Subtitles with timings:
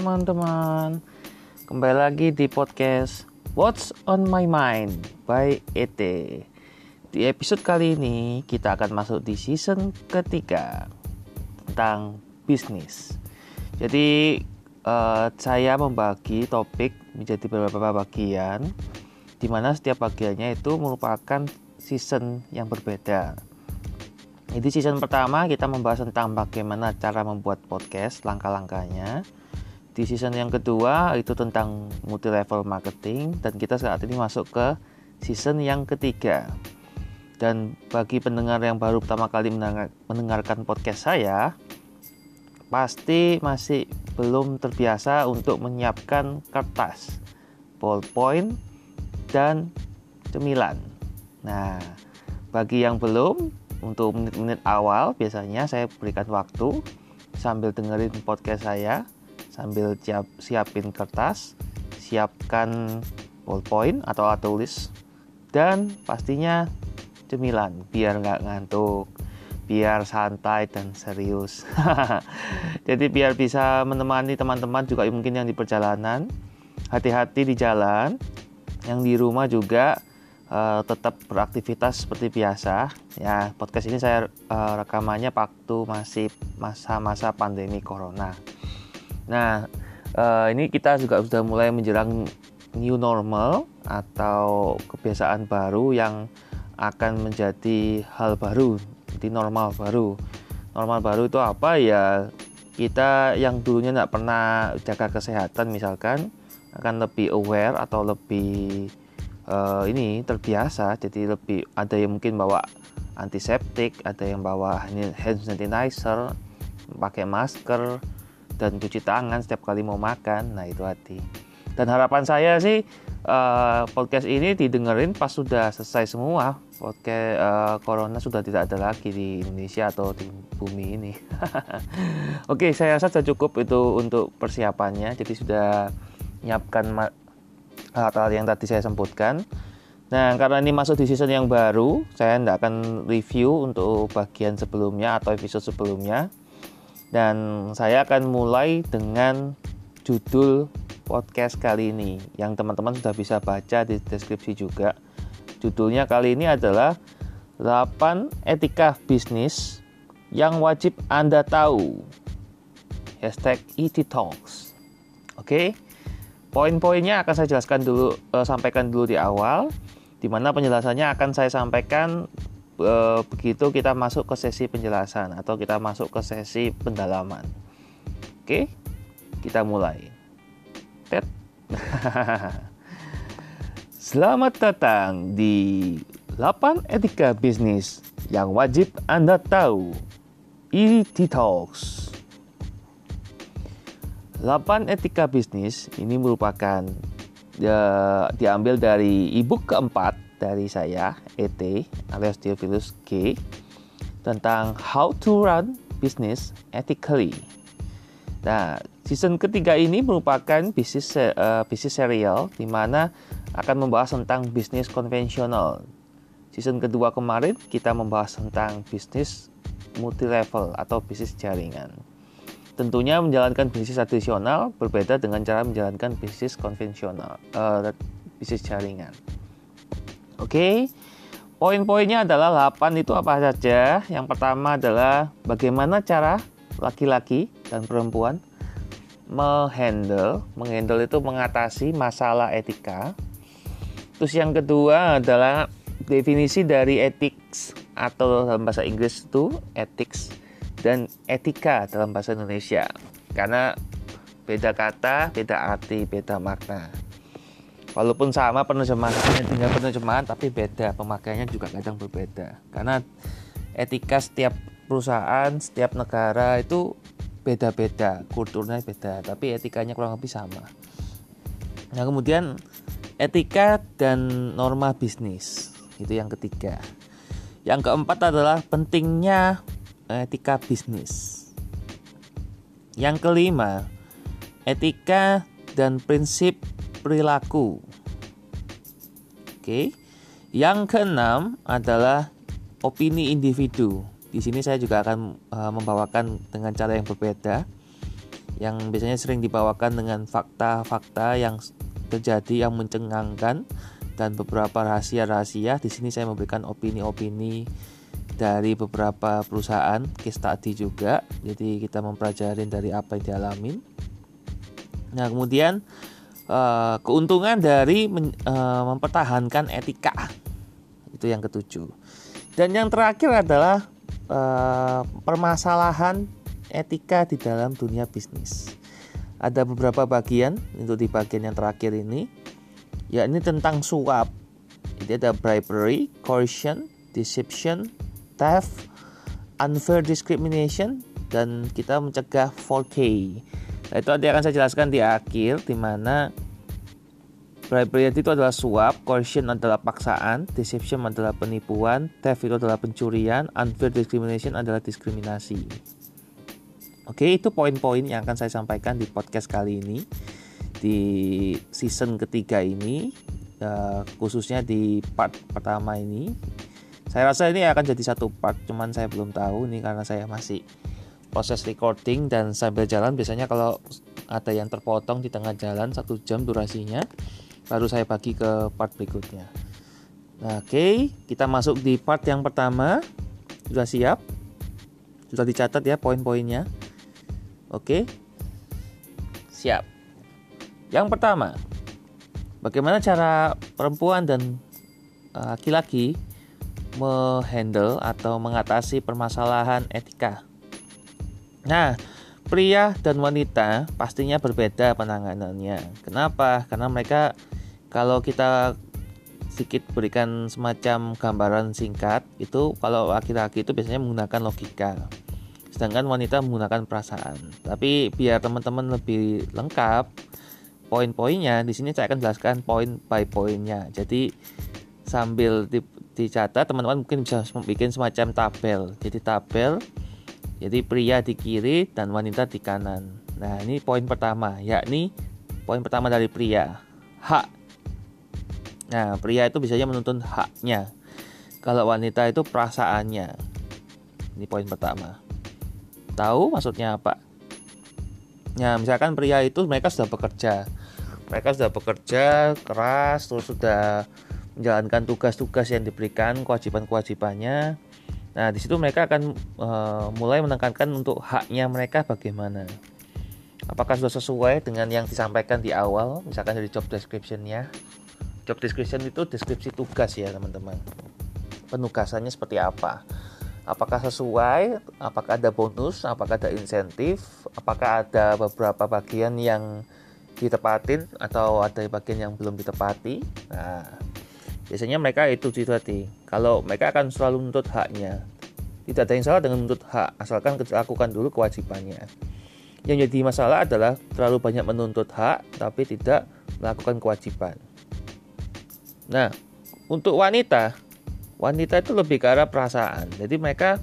[0.00, 1.04] Teman-teman,
[1.68, 4.96] kembali lagi di podcast What's on My Mind
[5.28, 6.00] by ET.
[7.12, 10.88] Di episode kali ini kita akan masuk di season ketiga
[11.68, 12.16] tentang
[12.48, 13.12] bisnis.
[13.76, 14.40] Jadi
[14.88, 18.72] uh, saya membagi topik menjadi beberapa bagian,
[19.36, 21.44] di mana setiap bagiannya itu merupakan
[21.76, 23.36] season yang berbeda.
[24.48, 29.28] Jadi season pertama kita membahas tentang bagaimana cara membuat podcast, langkah-langkahnya.
[29.90, 34.66] Di season yang kedua itu tentang multi level marketing dan kita saat ini masuk ke
[35.20, 36.46] season yang ketiga.
[37.40, 39.50] Dan bagi pendengar yang baru pertama kali
[40.06, 41.56] mendengarkan podcast saya,
[42.68, 47.18] pasti masih belum terbiasa untuk menyiapkan kertas,
[47.80, 48.54] ballpoint,
[49.32, 49.72] dan
[50.30, 50.76] cemilan.
[51.40, 51.80] Nah,
[52.52, 53.50] bagi yang belum,
[53.80, 56.84] untuk menit-menit awal biasanya saya berikan waktu
[57.40, 59.08] sambil dengerin podcast saya
[59.60, 61.52] sambil siap, siapin kertas
[62.00, 63.04] siapkan
[63.44, 64.88] ballpoint atau alat tulis
[65.52, 66.64] dan pastinya
[67.28, 69.12] cemilan biar nggak ngantuk
[69.68, 71.68] biar santai dan serius
[72.88, 76.24] jadi biar bisa menemani teman-teman juga mungkin yang di perjalanan
[76.88, 78.16] hati-hati di jalan
[78.88, 80.00] yang di rumah juga
[80.50, 82.90] uh, tetap beraktivitas seperti biasa.
[83.16, 86.26] Ya, podcast ini saya uh, rekamannya waktu masih
[86.58, 88.34] masa-masa pandemi corona.
[89.30, 89.70] Nah,
[90.18, 92.26] uh, ini kita juga sudah mulai menjelang
[92.74, 96.26] new normal atau kebiasaan baru yang
[96.74, 98.74] akan menjadi hal baru,
[99.22, 100.18] di normal baru.
[100.74, 102.26] Normal baru itu apa ya?
[102.74, 106.32] Kita yang dulunya tidak pernah jaga kesehatan misalkan
[106.74, 108.88] akan lebih aware atau lebih
[109.50, 112.62] uh, ini terbiasa jadi lebih ada yang mungkin bawa
[113.18, 116.32] antiseptik ada yang bawa hand sanitizer
[116.94, 117.98] pakai masker
[118.60, 120.52] dan cuci tangan setiap kali mau makan.
[120.52, 121.16] Nah itu hati.
[121.72, 122.84] Dan harapan saya sih
[123.24, 126.60] uh, podcast ini didengerin pas sudah selesai semua.
[126.76, 130.28] Podcast uh, corona sudah tidak ada lagi di Indonesia atau di
[130.60, 131.12] bumi ini.
[132.52, 135.16] Oke okay, saya rasa sudah cukup itu untuk persiapannya.
[135.16, 135.88] Jadi sudah
[136.44, 136.84] menyiapkan
[137.96, 139.40] hal-hal yang tadi saya sebutkan.
[140.10, 145.22] Nah, karena ini masuk di season yang baru, saya tidak akan review untuk bagian sebelumnya
[145.22, 146.26] atau episode sebelumnya.
[147.10, 149.58] Dan saya akan mulai dengan
[150.06, 150.70] judul
[151.02, 154.94] podcast kali ini yang teman-teman sudah bisa baca di deskripsi juga.
[155.58, 156.94] Judulnya kali ini adalah
[157.58, 159.82] 8 etika bisnis
[160.30, 161.98] yang wajib Anda tahu.
[163.18, 164.72] Hashtag ET Talks.
[165.36, 165.74] Oke.
[166.50, 169.70] Poin-poinnya akan saya jelaskan dulu, uh, sampaikan dulu di awal,
[170.18, 172.26] di mana penjelasannya akan saya sampaikan
[172.80, 177.44] uh, begitu kita masuk ke sesi penjelasan atau kita masuk ke sesi pendalaman.
[178.42, 178.66] Oke,
[179.44, 180.08] kita mulai.
[181.06, 181.24] Tet.
[184.10, 185.94] Selamat datang di
[186.34, 188.02] 8 etika bisnis
[188.32, 189.94] yang wajib Anda tahu.
[190.70, 192.10] ET Talks.
[194.40, 196.86] 8 etika bisnis ini merupakan
[197.60, 197.80] ya,
[198.34, 201.60] diambil dari ebook keempat dari saya ET
[202.16, 203.36] alias Theophilus G
[204.24, 207.36] tentang How to Run Business Ethically.
[208.40, 213.12] Nah, season ketiga ini merupakan bisnis uh, bisnis serial di mana
[213.52, 215.84] akan membahas tentang bisnis konvensional.
[216.50, 219.52] Season kedua kemarin kita membahas tentang bisnis
[220.00, 221.92] multi level atau bisnis jaringan.
[222.80, 227.92] Tentunya menjalankan bisnis tradisional berbeda dengan cara menjalankan bisnis konvensional, uh,
[228.40, 229.12] bisnis jaringan.
[230.40, 230.74] Oke, okay.
[231.60, 234.00] poin-poinnya adalah 8 itu apa saja.
[234.08, 236.40] Yang pertama adalah bagaimana cara
[236.80, 238.40] laki-laki dan perempuan
[239.28, 243.12] menghandle, menghandle itu mengatasi masalah etika.
[244.16, 245.68] Terus yang kedua adalah
[246.08, 250.32] definisi dari ethics atau dalam bahasa Inggris itu ethics
[250.80, 252.88] dan etika dalam bahasa Indonesia
[253.36, 253.76] karena
[254.48, 256.90] beda kata, beda arti, beda makna.
[257.90, 263.02] Walaupun sama penerjemahannya dengan penerjemahan tapi beda pemakaiannya juga kadang berbeda karena
[263.74, 264.54] etika setiap
[264.86, 266.94] perusahaan, setiap negara itu
[267.42, 270.66] beda-beda, kulturnya beda, tapi etikanya kurang lebih sama.
[271.90, 272.54] Nah, kemudian
[273.18, 276.78] etika dan norma bisnis itu yang ketiga.
[277.66, 279.62] Yang keempat adalah pentingnya
[280.06, 281.46] etika bisnis.
[282.98, 283.86] Yang kelima,
[284.66, 285.46] etika
[285.78, 286.60] dan prinsip
[287.00, 287.80] perilaku.
[289.60, 289.92] Oke.
[290.50, 292.34] Yang keenam adalah
[292.82, 294.02] opini individu.
[294.30, 297.66] Di sini saya juga akan uh, membawakan dengan cara yang berbeda.
[298.60, 301.56] yang biasanya sering dibawakan dengan fakta-fakta yang
[302.12, 303.64] terjadi yang mencengangkan
[304.20, 305.80] dan beberapa rahasia-rahasia.
[305.80, 307.64] Di sini saya memberikan opini-opini
[308.36, 311.24] dari beberapa perusahaan case study juga.
[311.40, 313.72] Jadi kita mempelajari dari apa yang dialami.
[315.16, 315.80] Nah, kemudian
[316.50, 320.12] uh, keuntungan dari men, uh, mempertahankan etika.
[321.14, 321.86] Itu yang ketujuh.
[322.58, 323.86] Dan yang terakhir adalah
[324.26, 326.26] uh, permasalahan
[326.68, 328.74] etika di dalam dunia bisnis.
[329.40, 332.28] Ada beberapa bagian untuk di bagian yang terakhir ini,
[333.08, 334.28] ya ini tentang suap.
[335.00, 336.84] Jadi ada bribery, coercion,
[337.16, 337.88] deception,
[338.36, 338.90] theft,
[339.56, 341.00] unfair discrimination,
[341.32, 342.98] dan kita mencegah 4K.
[343.90, 346.30] Nah, itu nanti akan saya jelaskan di akhir, di mana
[347.66, 353.94] bribery itu adalah suap, coercion adalah paksaan, deception adalah penipuan, theft itu adalah pencurian, unfair
[353.94, 355.66] discrimination adalah diskriminasi.
[357.06, 360.06] Oke, itu poin-poin yang akan saya sampaikan di podcast kali ini
[360.78, 360.98] di
[361.74, 363.10] season ketiga ini,
[363.62, 366.30] uh, khususnya di part pertama ini.
[367.10, 370.62] Saya rasa ini akan jadi satu part, cuman saya belum tahu nih karena saya masih
[371.30, 373.78] proses recording dan sambil jalan biasanya kalau
[374.26, 377.02] ada yang terpotong di tengah jalan satu jam durasinya,
[377.66, 379.46] baru saya bagi ke part berikutnya.
[380.40, 380.94] Nah, Oke, okay,
[381.30, 382.98] kita masuk di part yang pertama.
[383.70, 384.18] Sudah siap?
[385.30, 386.66] Sudah dicatat ya poin-poinnya?
[387.70, 388.08] Oke.
[389.54, 389.86] Siap.
[390.90, 391.54] Yang pertama,
[392.58, 394.58] bagaimana cara perempuan dan
[395.36, 396.18] eh, laki-laki
[396.98, 400.49] menghandle atau mengatasi permasalahan etika.
[401.66, 401.96] Nah,
[402.48, 406.04] pria dan wanita pastinya berbeda penanganannya.
[406.04, 406.64] Kenapa?
[406.68, 407.34] Karena mereka
[407.92, 408.78] kalau kita
[409.50, 415.10] sedikit berikan semacam gambaran singkat itu kalau laki-laki itu biasanya menggunakan logika
[415.70, 417.38] sedangkan wanita menggunakan perasaan.
[417.64, 420.12] Tapi biar teman-teman lebih lengkap
[420.90, 423.88] poin-poinnya di sini saya akan jelaskan poin by poinnya.
[423.94, 424.34] Jadi
[425.06, 425.80] sambil di,
[426.18, 428.80] dicatat teman-teman mungkin bisa bikin semacam tabel.
[428.98, 429.78] Jadi tabel
[430.60, 433.24] jadi pria di kiri dan wanita di kanan.
[433.40, 435.08] Nah, ini poin pertama, yakni
[435.64, 436.84] poin pertama dari pria,
[437.24, 437.46] hak.
[438.92, 440.92] Nah, pria itu biasanya menuntun haknya.
[441.64, 443.28] Kalau wanita itu perasaannya.
[444.36, 445.20] Ini poin pertama.
[446.12, 447.16] Tahu maksudnya apa?
[448.60, 450.68] Ya, misalkan pria itu mereka sudah bekerja.
[451.32, 454.04] Mereka sudah bekerja keras terus sudah
[454.58, 457.78] menjalankan tugas-tugas yang diberikan, kewajiban-kewajibannya.
[458.40, 462.64] Nah, di situ mereka akan uh, mulai menekankan untuk haknya mereka bagaimana.
[463.68, 467.68] Apakah sudah sesuai dengan yang disampaikan di awal, misalkan dari job description-nya.
[468.48, 470.80] Job description itu deskripsi tugas ya, teman-teman.
[471.68, 473.04] Penugasannya seperti apa?
[473.70, 477.22] apakah sesuai, apakah ada bonus, apakah ada insentif,
[477.54, 479.86] apakah ada beberapa bagian yang
[480.34, 483.22] ditepatin atau ada bagian yang belum ditepati.
[483.52, 483.86] Nah,
[484.70, 486.06] biasanya mereka itu tadi.
[486.24, 488.22] Kalau mereka akan selalu menuntut haknya.
[488.86, 492.06] Tidak ada yang salah dengan menuntut hak, asalkan lakukan dulu kewajibannya.
[492.88, 496.24] Yang jadi masalah adalah terlalu banyak menuntut hak tapi tidak
[496.58, 497.54] melakukan kewajiban.
[499.12, 499.28] Nah,
[499.90, 500.78] untuk wanita
[501.40, 503.82] wanita itu lebih ke arah perasaan jadi mereka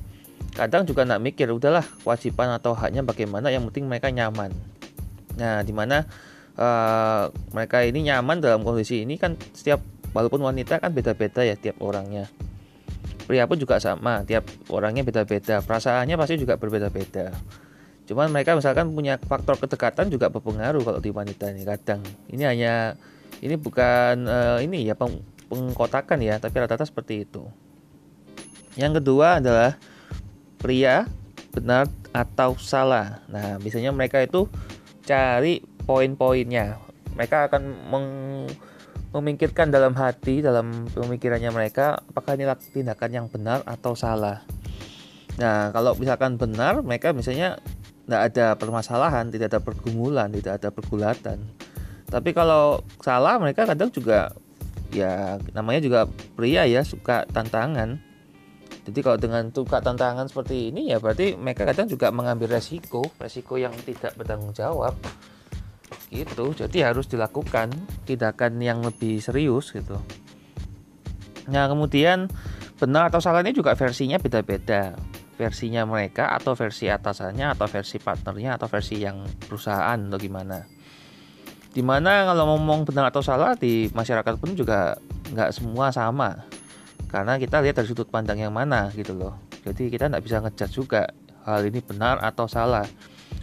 [0.55, 4.55] kadang juga nak mikir udahlah kewajiban atau haknya bagaimana yang penting mereka nyaman
[5.35, 6.07] nah di mana
[6.55, 11.79] uh, mereka ini nyaman dalam kondisi ini kan setiap walaupun wanita kan beda-beda ya tiap
[11.83, 12.29] orangnya
[13.27, 17.35] pria pun juga sama tiap orangnya beda-beda perasaannya pasti juga berbeda-beda
[18.07, 21.99] cuman mereka misalkan punya faktor kedekatan juga berpengaruh kalau di wanita ini kadang
[22.31, 22.95] ini hanya
[23.41, 27.45] ini bukan uh, ini ya pengkotakan ya, tapi rata-rata seperti itu.
[28.77, 29.77] Yang kedua adalah
[30.61, 31.05] pria
[31.53, 33.21] benar atau salah.
[33.29, 34.45] Nah, biasanya mereka itu
[35.05, 36.77] cari poin-poinnya.
[37.17, 38.07] Mereka akan meng
[39.19, 44.45] memikirkan dalam hati, dalam pemikirannya mereka, apakah ini tindakan yang benar atau salah.
[45.38, 47.62] Nah, kalau misalkan benar, mereka misalnya
[48.07, 51.38] tidak ada permasalahan, tidak ada pergumulan, tidak ada pergulatan.
[52.07, 54.31] Tapi kalau salah, mereka kadang juga
[54.91, 56.00] ya namanya juga
[56.36, 58.00] pria ya suka tantangan
[58.88, 63.59] jadi kalau dengan suka tantangan seperti ini ya berarti mereka kadang juga mengambil resiko resiko
[63.59, 64.95] yang tidak bertanggung jawab
[66.11, 66.55] gitu.
[66.55, 67.71] Jadi harus dilakukan
[68.07, 69.99] tindakan yang lebih serius gitu.
[71.51, 72.27] Nah kemudian
[72.77, 74.95] benar atau salahnya juga versinya beda-beda.
[75.37, 80.65] Versinya mereka atau versi atasannya atau versi partnernya atau versi yang perusahaan atau gimana.
[81.69, 84.97] Di mana kalau ngomong benar atau salah di masyarakat pun juga
[85.29, 86.47] nggak semua sama.
[87.07, 89.37] Karena kita lihat dari sudut pandang yang mana gitu loh.
[89.61, 91.05] Jadi kita nggak bisa ngejudge juga
[91.45, 92.83] hal ini benar atau salah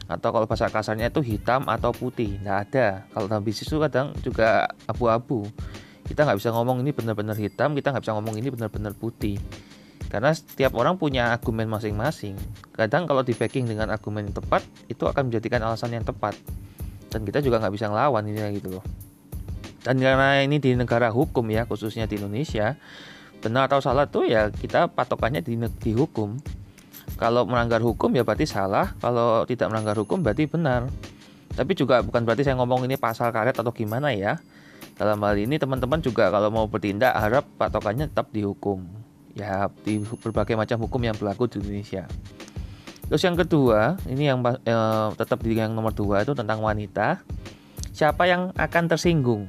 [0.05, 2.37] atau kalau bahasa kasarnya itu hitam atau putih.
[2.45, 2.87] Nggak ada.
[3.13, 5.49] Kalau dalam bisnis itu kadang juga abu-abu.
[6.05, 9.41] Kita nggak bisa ngomong ini benar-benar hitam kita nggak bisa ngomong ini benar-benar putih.
[10.13, 12.37] Karena setiap orang punya argumen masing-masing.
[12.77, 16.37] Kadang kalau di backing dengan argumen yang tepat itu akan menjadikan alasan yang tepat.
[17.09, 18.85] Dan kita juga nggak bisa ngelawan ini gitu loh.
[19.85, 22.77] Dan karena ini di negara hukum ya khususnya di Indonesia
[23.45, 26.41] benar atau salah tuh ya kita patokannya di, di hukum
[27.15, 28.95] kalau melanggar hukum ya berarti salah.
[28.99, 30.91] Kalau tidak melanggar hukum berarti benar.
[31.55, 34.43] Tapi juga bukan berarti saya ngomong ini pasal karet atau gimana ya.
[34.99, 38.83] Dalam hal ini teman-teman juga kalau mau bertindak harap patokannya tetap dihukum.
[39.35, 42.07] Ya di berbagai macam hukum yang berlaku di Indonesia.
[43.07, 47.23] Terus yang kedua ini yang eh, tetap di yang nomor dua itu tentang wanita.
[47.95, 49.47] Siapa yang akan tersinggung?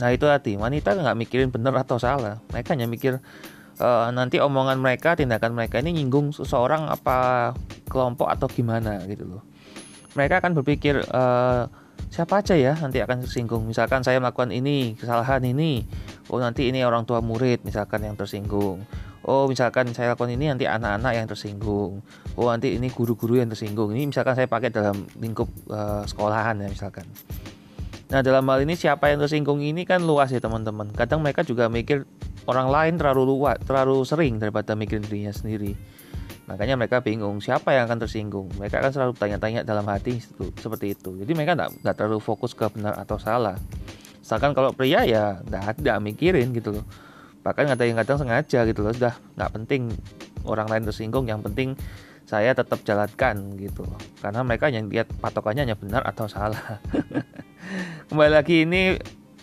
[0.00, 2.40] Nah itu hati wanita nggak mikirin benar atau salah.
[2.48, 3.20] Mereka hanya mikir
[3.80, 7.50] uh, nanti omongan mereka, tindakan mereka ini nyinggung seseorang apa
[7.88, 9.42] kelompok atau gimana gitu loh.
[10.14, 11.66] Mereka akan berpikir uh,
[12.12, 13.64] siapa aja ya nanti akan tersinggung.
[13.64, 15.88] Misalkan saya melakukan ini kesalahan ini,
[16.28, 18.84] oh nanti ini orang tua murid misalkan yang tersinggung.
[19.20, 22.00] Oh misalkan saya lakukan ini nanti anak-anak yang tersinggung.
[22.36, 23.92] Oh nanti ini guru-guru yang tersinggung.
[23.92, 27.04] Ini misalkan saya pakai dalam lingkup uh, sekolahan ya misalkan.
[28.10, 30.90] Nah dalam hal ini siapa yang tersinggung ini kan luas ya teman-teman.
[30.96, 32.08] Kadang mereka juga mikir
[32.48, 35.76] orang lain terlalu luas, terlalu sering daripada mikirin dirinya sendiri.
[36.50, 38.50] Makanya mereka bingung siapa yang akan tersinggung.
[38.58, 41.14] Mereka akan selalu tanya-tanya dalam hati itu, seperti itu.
[41.14, 43.54] Jadi mereka nggak terlalu fokus ke benar atau salah.
[44.18, 46.84] Misalkan kalau pria ya nggak mikirin gitu loh.
[47.46, 48.90] Bahkan ada yang kadang sengaja gitu loh.
[48.90, 49.94] Sudah nggak penting
[50.42, 51.30] orang lain tersinggung.
[51.30, 51.68] Yang penting
[52.26, 53.98] saya tetap jalankan gitu loh.
[54.18, 56.82] Karena mereka yang lihat patokannya hanya benar atau salah.
[58.10, 58.98] Kembali lagi ini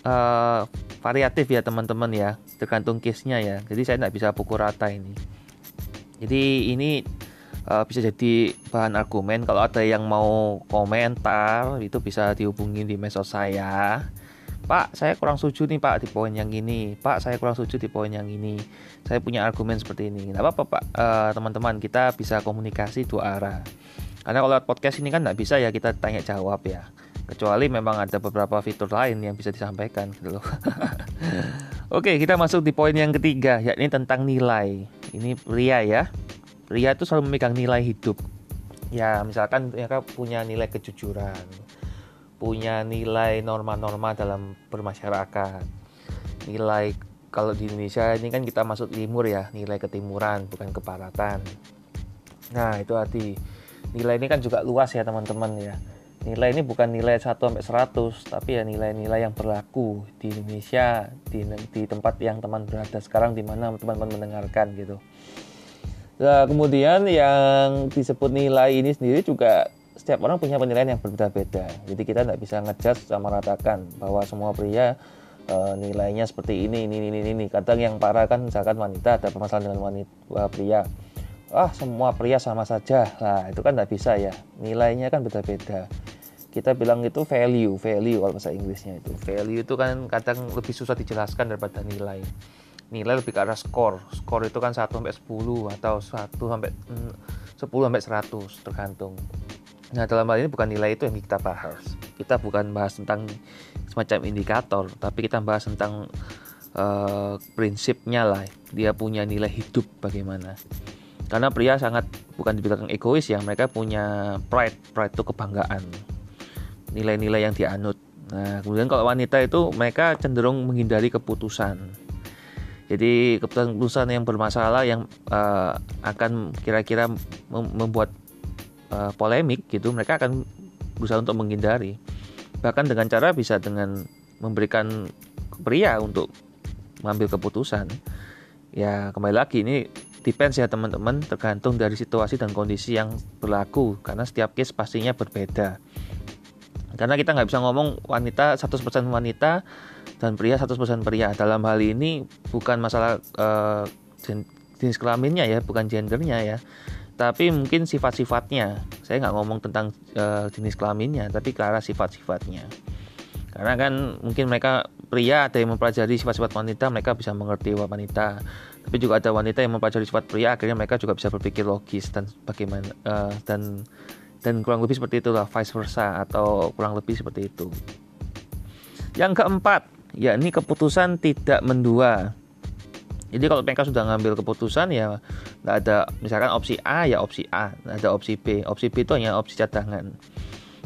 [0.08, 0.62] uh,
[1.04, 2.30] variatif ya teman-teman ya.
[2.56, 3.58] Tergantung case-nya ya.
[3.68, 5.12] Jadi saya tidak bisa pukul rata ini.
[6.18, 7.04] Jadi ini
[7.70, 9.44] uh, bisa jadi bahan argumen.
[9.44, 14.02] Kalau ada yang mau komentar itu bisa dihubungi di medsos saya.
[14.68, 17.00] Pak saya kurang setuju nih Pak di poin yang ini.
[17.00, 18.60] Pak saya kurang setuju di poin yang ini.
[19.08, 20.32] Saya punya argumen seperti ini.
[20.32, 20.84] Tidak apa-apa Pak.
[20.92, 23.60] Uh, teman-teman kita bisa komunikasi dua arah.
[24.28, 26.84] Karena kalau podcast ini kan nggak bisa ya kita tanya jawab ya
[27.28, 30.46] kecuali memang ada beberapa fitur lain yang bisa disampaikan gitu loh.
[31.98, 34.88] Oke, kita masuk di poin yang ketiga yakni tentang nilai.
[35.12, 36.04] Ini pria ya.
[36.68, 38.16] Pria itu selalu memegang nilai hidup.
[38.88, 41.44] Ya, misalkan mereka punya nilai kejujuran,
[42.40, 45.64] punya nilai norma-norma dalam bermasyarakat.
[46.48, 46.96] Nilai
[47.28, 51.44] kalau di Indonesia ini kan kita masuk timur ya, nilai ketimuran bukan kebaratan.
[52.56, 53.36] Nah, itu arti
[53.92, 55.76] nilai ini kan juga luas ya teman-teman ya
[56.26, 61.46] nilai ini bukan nilai 1 sampai 100 tapi ya nilai-nilai yang berlaku di Indonesia di,
[61.70, 64.98] di tempat yang teman berada sekarang di mana teman-teman mendengarkan gitu.
[66.18, 71.70] Nah, kemudian yang disebut nilai ini sendiri juga setiap orang punya penilaian yang berbeda-beda.
[71.86, 74.98] Jadi kita tidak bisa ngejudge sama ratakan bahwa semua pria
[75.46, 77.46] e, nilainya seperti ini, ini, ini, ini.
[77.50, 80.82] Kadang yang parah kan misalkan wanita ada permasalahan dengan wanita pria
[81.52, 83.08] ah semua pria sama saja.
[83.24, 84.34] Lah itu kan tidak bisa ya.
[84.60, 85.88] Nilainya kan beda-beda.
[86.52, 89.14] Kita bilang itu value value kalau bahasa Inggrisnya itu.
[89.24, 92.20] Value itu kan kadang lebih susah dijelaskan daripada nilai.
[92.88, 97.68] Nilai lebih ke arah skor skor itu kan 1 sampai 10 atau 1 sampai 10
[97.68, 99.14] mm, sampai 100 tergantung.
[99.96, 101.84] Nah dalam hal ini bukan nilai itu yang kita bahas.
[102.20, 103.28] Kita bukan bahas tentang
[103.88, 106.12] semacam indikator tapi kita bahas tentang
[106.76, 108.44] uh, prinsipnya lah.
[108.72, 110.56] Dia punya nilai hidup bagaimana
[111.28, 112.08] karena pria sangat
[112.40, 115.84] bukan dibilang egois ya mereka punya pride pride itu kebanggaan
[116.96, 118.00] nilai-nilai yang dianut.
[118.28, 121.80] Nah, kemudian kalau wanita itu mereka cenderung menghindari keputusan.
[122.88, 127.12] Jadi keputusan-keputusan yang bermasalah yang uh, akan kira-kira
[127.52, 128.12] membuat
[128.92, 130.48] uh, polemik gitu, mereka akan
[130.96, 132.00] berusaha untuk menghindari.
[132.64, 134.08] Bahkan dengan cara bisa dengan
[134.40, 135.12] memberikan
[135.60, 136.32] pria untuk
[137.04, 137.92] mengambil keputusan.
[138.72, 139.88] Ya kembali lagi ini
[140.28, 145.80] depends ya teman-teman tergantung dari situasi dan kondisi yang berlaku karena setiap case pastinya berbeda.
[147.00, 149.64] Karena kita nggak bisa ngomong wanita 100% wanita
[150.20, 150.76] dan pria 100%
[151.08, 151.32] pria.
[151.32, 153.88] Dalam hal ini bukan masalah uh,
[154.76, 156.58] jenis kelaminnya ya bukan gendernya ya.
[157.16, 158.84] Tapi mungkin sifat-sifatnya.
[159.08, 162.68] Saya nggak ngomong tentang uh, jenis kelaminnya tapi ke arah sifat-sifatnya.
[163.56, 168.44] Karena kan mungkin mereka pria ada yang mempelajari sifat-sifat wanita mereka bisa mengerti wanita
[168.88, 172.24] tapi juga ada wanita yang mempelajari sifat pria akhirnya mereka juga bisa berpikir logis dan
[172.48, 173.84] bagaimana uh, dan
[174.40, 177.68] dan kurang lebih seperti itulah vice versa atau kurang lebih seperti itu.
[179.20, 182.32] Yang keempat yakni keputusan tidak mendua.
[183.28, 185.20] Jadi kalau mereka sudah ngambil keputusan ya
[185.68, 188.64] nggak ada misalkan opsi A ya opsi A ada opsi B.
[188.64, 190.16] Opsi B itu hanya opsi cadangan.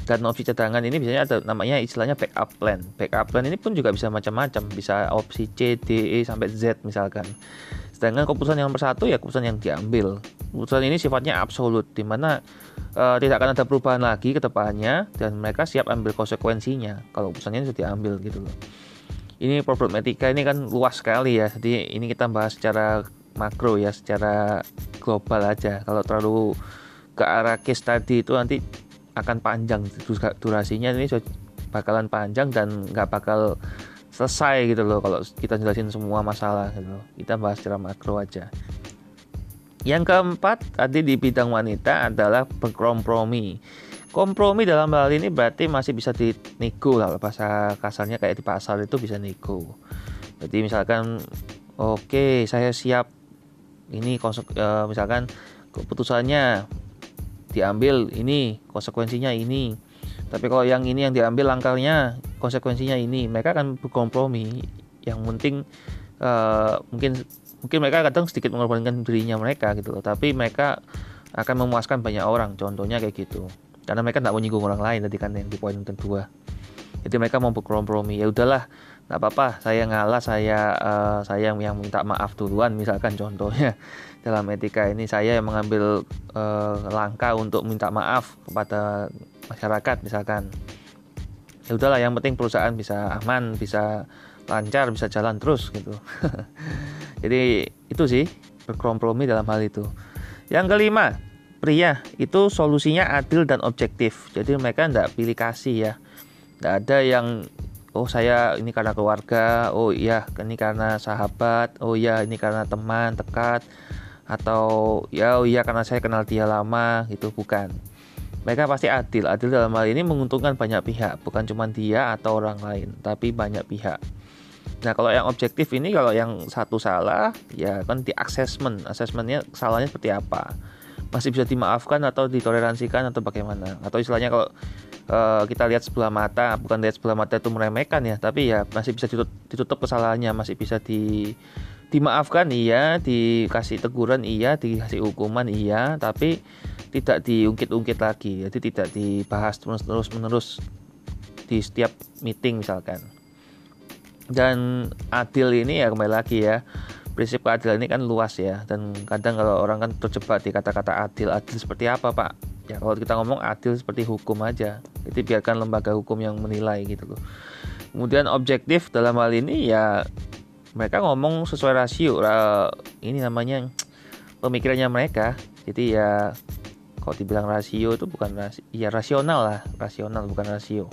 [0.09, 2.81] Dan opsi cadangan ini biasanya ada namanya istilahnya backup plan.
[2.97, 4.73] Backup plan ini pun juga bisa macam-macam.
[4.73, 7.29] Bisa opsi C D E sampai Z misalkan
[8.01, 10.17] sedangkan keputusan yang nomor satu ya keputusan yang diambil.
[10.49, 12.41] Keputusan ini sifatnya absolut di mana
[12.97, 17.69] uh, tidak akan ada perubahan lagi ke depannya dan mereka siap ambil konsekuensinya kalau keputusannya
[17.69, 18.55] sudah diambil gitu loh.
[19.37, 21.53] Ini problematika ini kan luas sekali ya.
[21.53, 23.05] Jadi ini kita bahas secara
[23.37, 24.65] makro ya secara
[24.97, 25.85] global aja.
[25.85, 26.57] Kalau terlalu
[27.13, 28.57] ke arah case tadi itu nanti
[29.13, 29.85] akan panjang
[30.41, 30.89] durasinya.
[30.89, 31.05] Ini
[31.69, 33.61] bakalan panjang dan nggak bakal
[34.11, 37.03] selesai gitu loh kalau kita jelasin semua masalah gitu loh.
[37.15, 38.51] kita bahas secara makro aja.
[39.81, 43.57] Yang keempat tadi di bidang wanita adalah berkompromi.
[44.11, 48.99] Kompromi dalam hal ini berarti masih bisa dinego lah bahasa kasarnya kayak di pasar itu
[48.99, 49.79] bisa nego
[50.41, 51.21] jadi misalkan
[51.77, 53.13] oke okay, saya siap
[53.93, 55.29] ini uh, misalkan
[55.69, 56.65] keputusannya
[57.53, 59.77] diambil ini konsekuensinya ini
[60.31, 64.63] tapi kalau yang ini yang diambil langkahnya konsekuensinya ini mereka akan berkompromi.
[65.03, 65.55] Yang penting
[66.23, 67.19] uh, mungkin
[67.59, 69.99] mungkin mereka kadang sedikit mengorbankan dirinya mereka gitu loh.
[69.99, 70.79] Tapi mereka
[71.35, 73.51] akan memuaskan banyak orang contohnya kayak gitu.
[73.83, 76.31] Karena mereka tidak mau nyinggung orang lain tadi kan yang di poin kedua.
[77.03, 78.15] Jadi mereka mau berkompromi.
[78.23, 78.71] Ya udahlah
[79.11, 79.59] nggak apa-apa.
[79.59, 83.75] Saya ngalah saya uh, saya yang minta maaf duluan misalkan contohnya.
[84.21, 86.07] Dalam etika ini saya yang mengambil
[86.37, 89.09] uh, langkah untuk minta maaf kepada
[89.51, 90.47] masyarakat misalkan.
[91.67, 94.07] Ya udahlah yang penting perusahaan bisa aman bisa
[94.49, 95.93] lancar bisa jalan terus gitu.
[97.23, 98.25] Jadi itu sih
[98.65, 99.85] berkompromi dalam hal itu.
[100.47, 101.19] Yang kelima
[101.61, 104.33] pria itu solusinya adil dan objektif.
[104.33, 105.93] Jadi mereka tidak pilih kasih ya.
[106.57, 107.45] Tidak ada yang
[107.91, 113.19] oh saya ini karena keluarga oh iya ini karena sahabat oh iya ini karena teman
[113.19, 113.67] dekat
[114.23, 117.67] atau ya oh iya karena saya kenal dia lama gitu bukan
[118.41, 119.29] mereka pasti adil.
[119.29, 123.61] Adil dalam hal ini menguntungkan banyak pihak bukan cuma dia atau orang lain tapi banyak
[123.69, 124.01] pihak.
[124.81, 128.81] Nah kalau yang objektif ini kalau yang satu salah ya kan di assessment.
[128.89, 130.57] Assessmentnya salahnya seperti apa?
[131.13, 133.77] Masih bisa dimaafkan atau ditoleransikan atau bagaimana?
[133.85, 134.47] Atau istilahnya kalau
[135.11, 138.97] uh, kita lihat sebelah mata bukan lihat sebelah mata itu meremehkan ya tapi ya masih
[138.97, 140.33] bisa ditutup, ditutup kesalahannya.
[140.33, 141.35] Masih bisa di
[141.93, 142.97] dimaafkan iya.
[142.97, 144.57] Dikasih teguran iya.
[144.57, 146.01] Dikasih hukuman iya.
[146.01, 146.41] Tapi
[146.91, 150.59] tidak diungkit-ungkit lagi jadi tidak dibahas terus menerus
[151.47, 151.91] di setiap
[152.23, 152.99] meeting misalkan.
[154.31, 156.63] Dan adil ini ya kembali lagi ya
[157.11, 161.27] prinsip keadilan ini kan luas ya dan kadang kalau orang kan terjebak di kata-kata adil
[161.31, 162.31] adil seperti apa pak?
[162.71, 167.15] Ya kalau kita ngomong adil seperti hukum aja jadi biarkan lembaga hukum yang menilai gitu
[167.15, 167.19] loh.
[167.91, 170.07] Kemudian objektif dalam hal ini ya
[170.71, 172.23] mereka ngomong sesuai rasio
[173.03, 173.67] ini namanya
[174.39, 175.35] pemikirannya mereka
[175.67, 176.09] jadi ya
[177.01, 180.85] kalau dibilang rasio itu bukan rasio ya rasional lah rasional bukan rasio.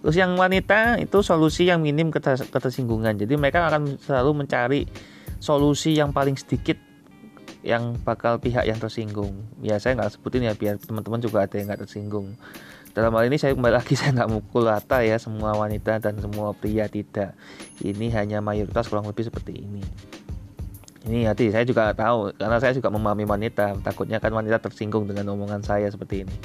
[0.00, 3.20] Terus yang wanita itu solusi yang minim ketersinggungan.
[3.20, 4.88] Jadi mereka akan selalu mencari
[5.36, 6.80] solusi yang paling sedikit
[7.60, 9.44] yang bakal pihak yang tersinggung.
[9.60, 12.32] Ya saya nggak sebutin ya biar teman-teman juga ada yang nggak tersinggung.
[12.96, 16.56] Dalam hal ini saya kembali lagi saya nggak mukul rata ya semua wanita dan semua
[16.56, 17.36] pria tidak.
[17.84, 19.84] Ini hanya mayoritas kurang lebih seperti ini
[21.08, 23.80] ini hati saya juga tahu karena saya juga memahami wanita.
[23.80, 26.36] Takutnya kan wanita tersinggung dengan omongan saya seperti ini.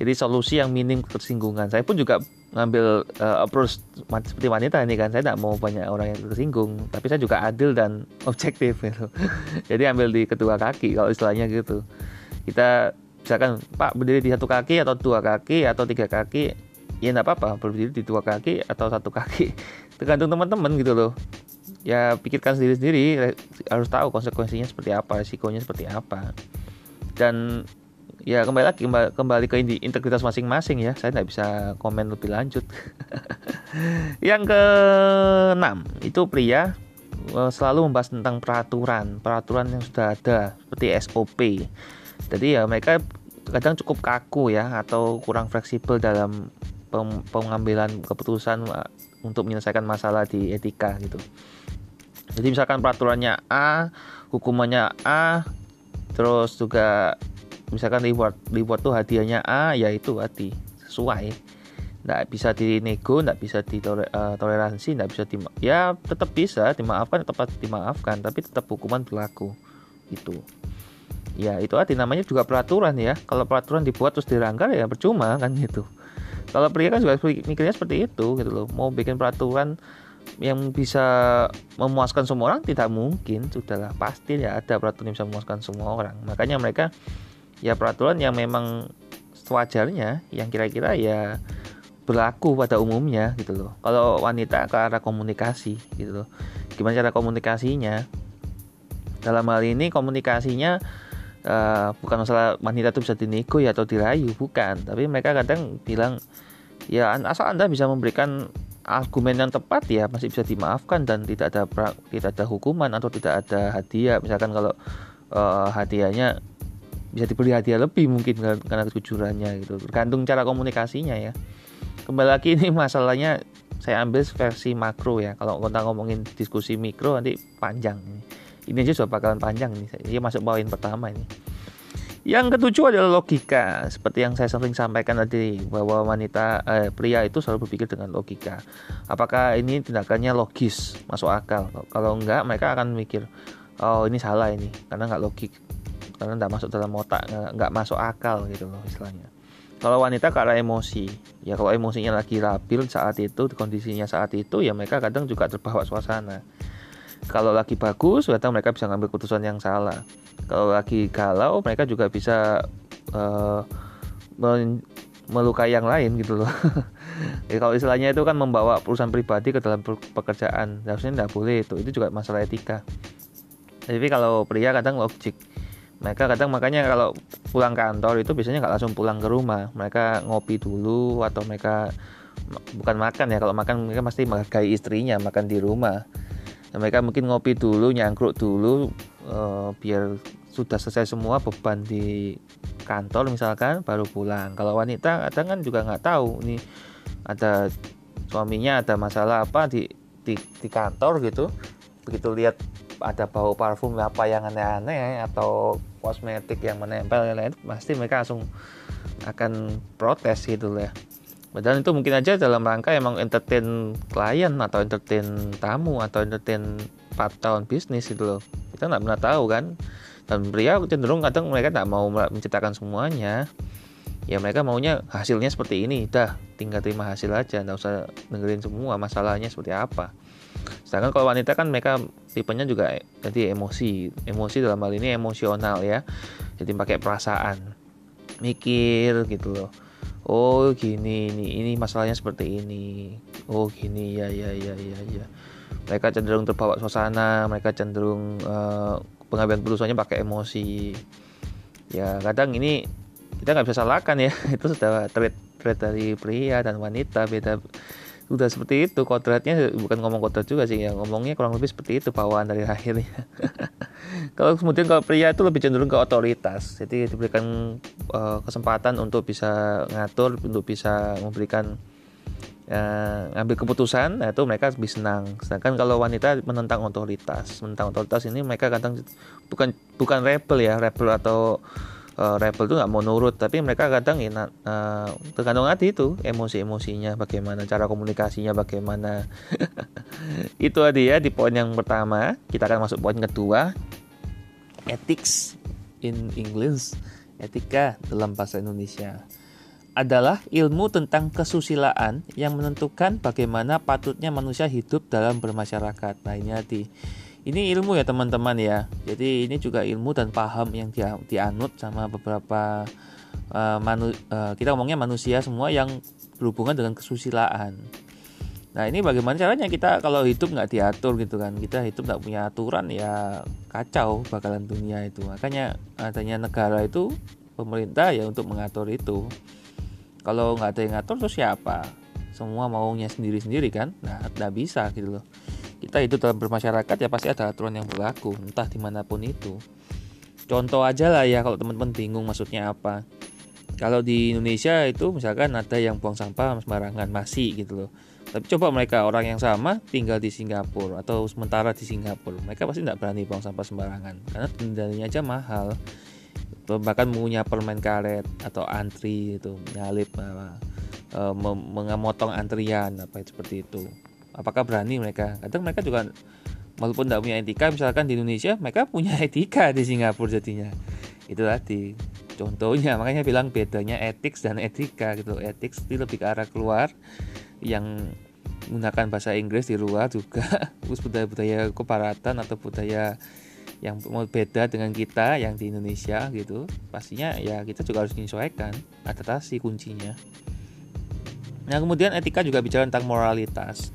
[0.00, 1.68] Jadi solusi yang minim ketersinggungan.
[1.68, 2.16] Saya pun juga
[2.56, 5.12] ngambil uh, approach seperti wanita ini kan.
[5.12, 9.12] Saya tidak mau banyak orang yang tersinggung tapi saya juga adil dan objektif gitu.
[9.68, 11.84] Jadi ambil di kedua kaki kalau istilahnya gitu.
[12.48, 16.56] Kita misalkan pak berdiri di satu kaki atau dua kaki atau tiga kaki?
[17.04, 19.52] Ya tidak apa-apa berdiri di dua kaki atau satu kaki.
[20.00, 21.12] Tergantung teman-teman gitu loh
[21.82, 23.34] ya pikirkan sendiri-sendiri
[23.68, 26.34] harus tahu konsekuensinya seperti apa risikonya seperti apa.
[27.14, 27.66] Dan
[28.22, 30.94] ya kembali lagi kembali ke integritas masing-masing ya.
[30.94, 32.62] Saya tidak bisa komen lebih lanjut.
[34.24, 34.62] Yang ke
[35.58, 36.74] enam itu pria
[37.34, 41.40] eh, selalu membahas tentang peraturan peraturan yang sudah ada seperti SOP
[42.28, 43.00] jadi ya mereka
[43.50, 46.52] kadang cukup kaku ya atau kurang fleksibel dalam
[47.32, 48.88] pengambilan keputusan eh,
[49.24, 51.18] untuk menyelesaikan masalah di etika gitu
[52.32, 53.92] jadi misalkan peraturannya A
[54.32, 55.44] hukumannya A
[56.16, 57.16] terus juga
[57.72, 60.52] misalkan reward reward tuh hadiahnya A ya itu hati
[60.88, 61.32] sesuai.
[62.02, 67.48] Nggak bisa dinego nggak bisa ditoleransi eh, nggak bisa di ya tetap bisa dimaafkan tetap
[67.60, 69.52] dimaafkan tapi tetap hukuman berlaku.
[70.08, 70.40] Itu
[71.32, 73.12] ya itu arti namanya juga peraturan ya.
[73.28, 75.84] Kalau peraturan dibuat terus diranggar ya percuma kan gitu.
[76.52, 78.66] Kalau pria kan juga mikirnya seperti itu gitu loh.
[78.76, 79.80] Mau bikin peraturan
[80.42, 81.04] yang bisa
[81.76, 82.62] memuaskan semua orang?
[82.64, 83.46] Tidak mungkin.
[83.52, 86.16] Sudahlah pasti ya ada peraturan yang bisa memuaskan semua orang.
[86.26, 86.90] Makanya mereka
[87.62, 88.90] ya peraturan yang memang
[89.42, 91.38] sewajarnya yang kira-kira ya
[92.02, 93.72] berlaku pada umumnya gitu loh.
[93.84, 96.28] Kalau wanita ke arah komunikasi gitu loh.
[96.74, 98.02] Gimana cara komunikasinya?
[99.22, 100.82] Dalam hal ini komunikasinya
[101.46, 104.82] uh, bukan masalah wanita itu bisa dinego ya atau dirayu bukan.
[104.82, 106.18] Tapi mereka kadang bilang
[106.90, 108.50] ya asal anda bisa memberikan
[108.82, 113.08] argumen yang tepat ya masih bisa dimaafkan dan tidak ada pra, tidak ada hukuman atau
[113.08, 114.18] tidak ada hadiah.
[114.18, 114.74] Misalkan kalau
[115.30, 116.42] uh, hadiahnya
[117.12, 119.78] bisa dibeli hadiah lebih mungkin karena kejujurannya gitu.
[119.88, 121.32] Tergantung cara komunikasinya ya.
[122.02, 123.42] Kembali lagi ini masalahnya
[123.78, 125.38] saya ambil versi makro ya.
[125.38, 128.20] Kalau kita ngomongin diskusi mikro nanti panjang ini.
[128.62, 129.86] Ini aja sudah bakalan panjang ini.
[129.90, 131.26] Saya masuk poin pertama ini
[132.22, 133.86] yang ketujuh adalah logika.
[133.90, 138.62] Seperti yang saya sering sampaikan tadi bahwa wanita eh, pria itu selalu berpikir dengan logika.
[139.10, 141.70] Apakah ini tindakannya logis, masuk akal?
[141.90, 143.26] Kalau enggak, mereka akan mikir,
[143.82, 145.52] oh ini salah ini, karena enggak logik,
[146.14, 149.26] karena enggak masuk dalam otak, enggak masuk akal gitu loh istilahnya.
[149.82, 151.10] Kalau wanita karena emosi,
[151.42, 155.82] ya kalau emosinya lagi labil saat itu, kondisinya saat itu, ya mereka kadang juga terbawa
[155.82, 156.46] suasana.
[157.26, 160.06] Kalau lagi bagus, kadang mereka bisa ngambil keputusan yang salah
[160.46, 162.62] kalau lagi galau mereka juga bisa
[163.14, 163.62] uh,
[165.30, 166.50] melukai yang lain gitu loh.
[167.46, 170.82] Ya, kalau istilahnya itu kan membawa perusahaan pribadi ke dalam pekerjaan.
[170.82, 171.78] Harusnya tidak boleh itu.
[171.78, 172.82] Itu juga masalah etika.
[173.84, 175.36] Tapi kalau pria kadang logik.
[176.02, 177.14] Mereka kadang makanya kalau
[177.54, 179.70] pulang kantor itu biasanya nggak langsung pulang ke rumah.
[179.76, 181.94] Mereka ngopi dulu atau mereka
[182.74, 183.38] bukan makan ya.
[183.38, 186.02] Kalau makan mereka pasti menghargai istrinya makan di rumah.
[186.74, 188.90] Mereka mungkin ngopi dulu nyangkruk dulu
[189.28, 190.16] uh, biar
[190.52, 192.36] sudah selesai semua beban di
[192.84, 194.52] kantor misalkan baru pulang.
[194.52, 196.60] Kalau wanita kadang kan juga nggak tahu ini
[197.24, 197.72] ada
[198.28, 199.88] suaminya ada masalah apa di
[200.22, 201.48] di, di kantor gitu.
[202.04, 202.58] Begitu lihat
[203.02, 208.46] ada bau parfum apa yang aneh-aneh atau kosmetik yang menempel lain lain pasti mereka langsung
[209.26, 210.90] akan protes gitu ya.
[211.52, 216.80] Padahal itu mungkin aja dalam rangka emang entertain klien atau entertain tamu atau entertain
[217.28, 218.40] tahun bisnis itu loh.
[218.72, 219.64] Kita nggak pernah tahu kan.
[220.26, 223.50] Dan pria cenderung kadang mereka nggak mau menciptakan semuanya.
[224.30, 226.06] Ya mereka maunya hasilnya seperti ini.
[226.06, 227.60] Dah tinggal terima hasil aja.
[227.60, 230.14] Nggak usah dengerin semua masalahnya seperti apa.
[230.86, 231.98] Sedangkan kalau wanita kan mereka
[232.30, 234.14] tipenya juga jadi emosi.
[234.24, 236.06] Emosi dalam hal ini emosional ya.
[236.56, 237.74] Jadi pakai perasaan.
[238.38, 239.70] Mikir gitu loh.
[240.22, 243.18] Oh gini ini ini masalahnya seperti ini.
[243.50, 245.26] Oh gini ya ya ya ya ya
[245.88, 250.94] mereka cenderung terbawa suasana mereka cenderung uh, pengambilan keputusannya pakai emosi.
[251.92, 252.86] Ya kadang ini
[253.42, 254.32] kita nggak bisa salahkan ya.
[254.56, 257.58] Itu sudah trait trait dari pria dan wanita beda.
[258.30, 259.04] Sudah seperti itu.
[259.04, 260.96] Kodratnya bukan ngomong kodrat juga sih ya.
[260.96, 263.28] Ngomongnya kurang lebih seperti itu bawaan dari lahirnya
[264.36, 267.76] kalau kemudian kalau pria itu lebih cenderung ke otoritas jadi diberikan
[268.12, 271.76] uh, kesempatan untuk bisa ngatur untuk bisa memberikan
[272.68, 275.38] uh, ngambil keputusan nah itu mereka lebih senang.
[275.42, 279.00] Sedangkan kalau wanita menentang otoritas menentang otoritas ini mereka kadang
[279.48, 281.58] bukan bukan rebel ya rebel atau
[282.18, 287.16] uh, rebel itu nggak mau nurut tapi mereka kadang ya, uh, tergantung hati itu emosi-emosinya
[287.16, 289.24] bagaimana cara komunikasinya bagaimana
[290.66, 293.72] itu tadi ya di poin yang pertama kita akan masuk poin kedua
[294.88, 295.56] ethics
[296.02, 296.96] in English
[297.38, 299.22] etika dalam bahasa Indonesia
[299.92, 306.14] adalah ilmu tentang kesusilaan yang menentukan bagaimana patutnya manusia hidup dalam bermasyarakat.
[306.24, 306.88] Nah ini hati
[307.42, 308.88] ini ilmu ya teman-teman ya.
[309.04, 312.88] Jadi ini juga ilmu dan paham yang dia dianut sama beberapa
[313.52, 316.00] uh, manu, uh, kita ngomongnya manusia semua yang
[316.40, 317.76] berhubungan dengan kesusilaan.
[318.72, 321.52] Nah ini bagaimana caranya kita kalau hidup nggak diatur gitu kan?
[321.60, 325.20] Kita hidup nggak punya aturan ya kacau bakalan dunia itu.
[325.28, 327.12] Makanya adanya negara itu
[327.52, 329.28] pemerintah ya untuk mengatur itu
[330.22, 331.82] kalau nggak ada yang ngatur terus siapa?
[332.32, 333.94] Semua maunya sendiri-sendiri kan?
[334.02, 335.24] Nah nggak bisa gitu loh.
[335.82, 339.58] Kita itu dalam bermasyarakat ya pasti ada aturan yang berlaku entah di mana pun itu.
[340.46, 343.02] Contoh aja lah ya kalau teman-teman bingung maksudnya apa.
[343.76, 347.90] Kalau di Indonesia itu misalkan ada yang buang sampah sembarangan masih gitu loh.
[348.32, 352.80] Tapi coba mereka orang yang sama tinggal di Singapura atau sementara di Singapura mereka pasti
[352.80, 355.76] tidak berani buang sampah sembarangan karena dendanya aja mahal
[356.80, 363.84] bahkan punya permen karet atau antri itu nyalip uh, mengemotong antrian apa seperti itu.
[364.32, 365.36] Apakah berani mereka?
[365.44, 366.08] Kadang mereka juga
[366.80, 370.72] walaupun tidak punya etika misalkan di Indonesia mereka punya etika di Singapura jadinya.
[371.28, 371.92] Itu tadi
[372.38, 375.36] contohnya makanya bilang bedanya etik dan etika gitu.
[375.36, 376.88] Etik itu lebih ke arah keluar
[377.60, 378.12] yang
[378.70, 380.46] menggunakan bahasa Inggris di luar juga.
[380.82, 383.20] Terus budaya-budaya keparatan atau budaya
[383.82, 388.70] yang mau beda dengan kita yang di Indonesia gitu pastinya ya kita juga harus menyesuaikan
[389.02, 390.14] adaptasi kuncinya.
[391.66, 393.90] Nah kemudian etika juga bicara tentang moralitas.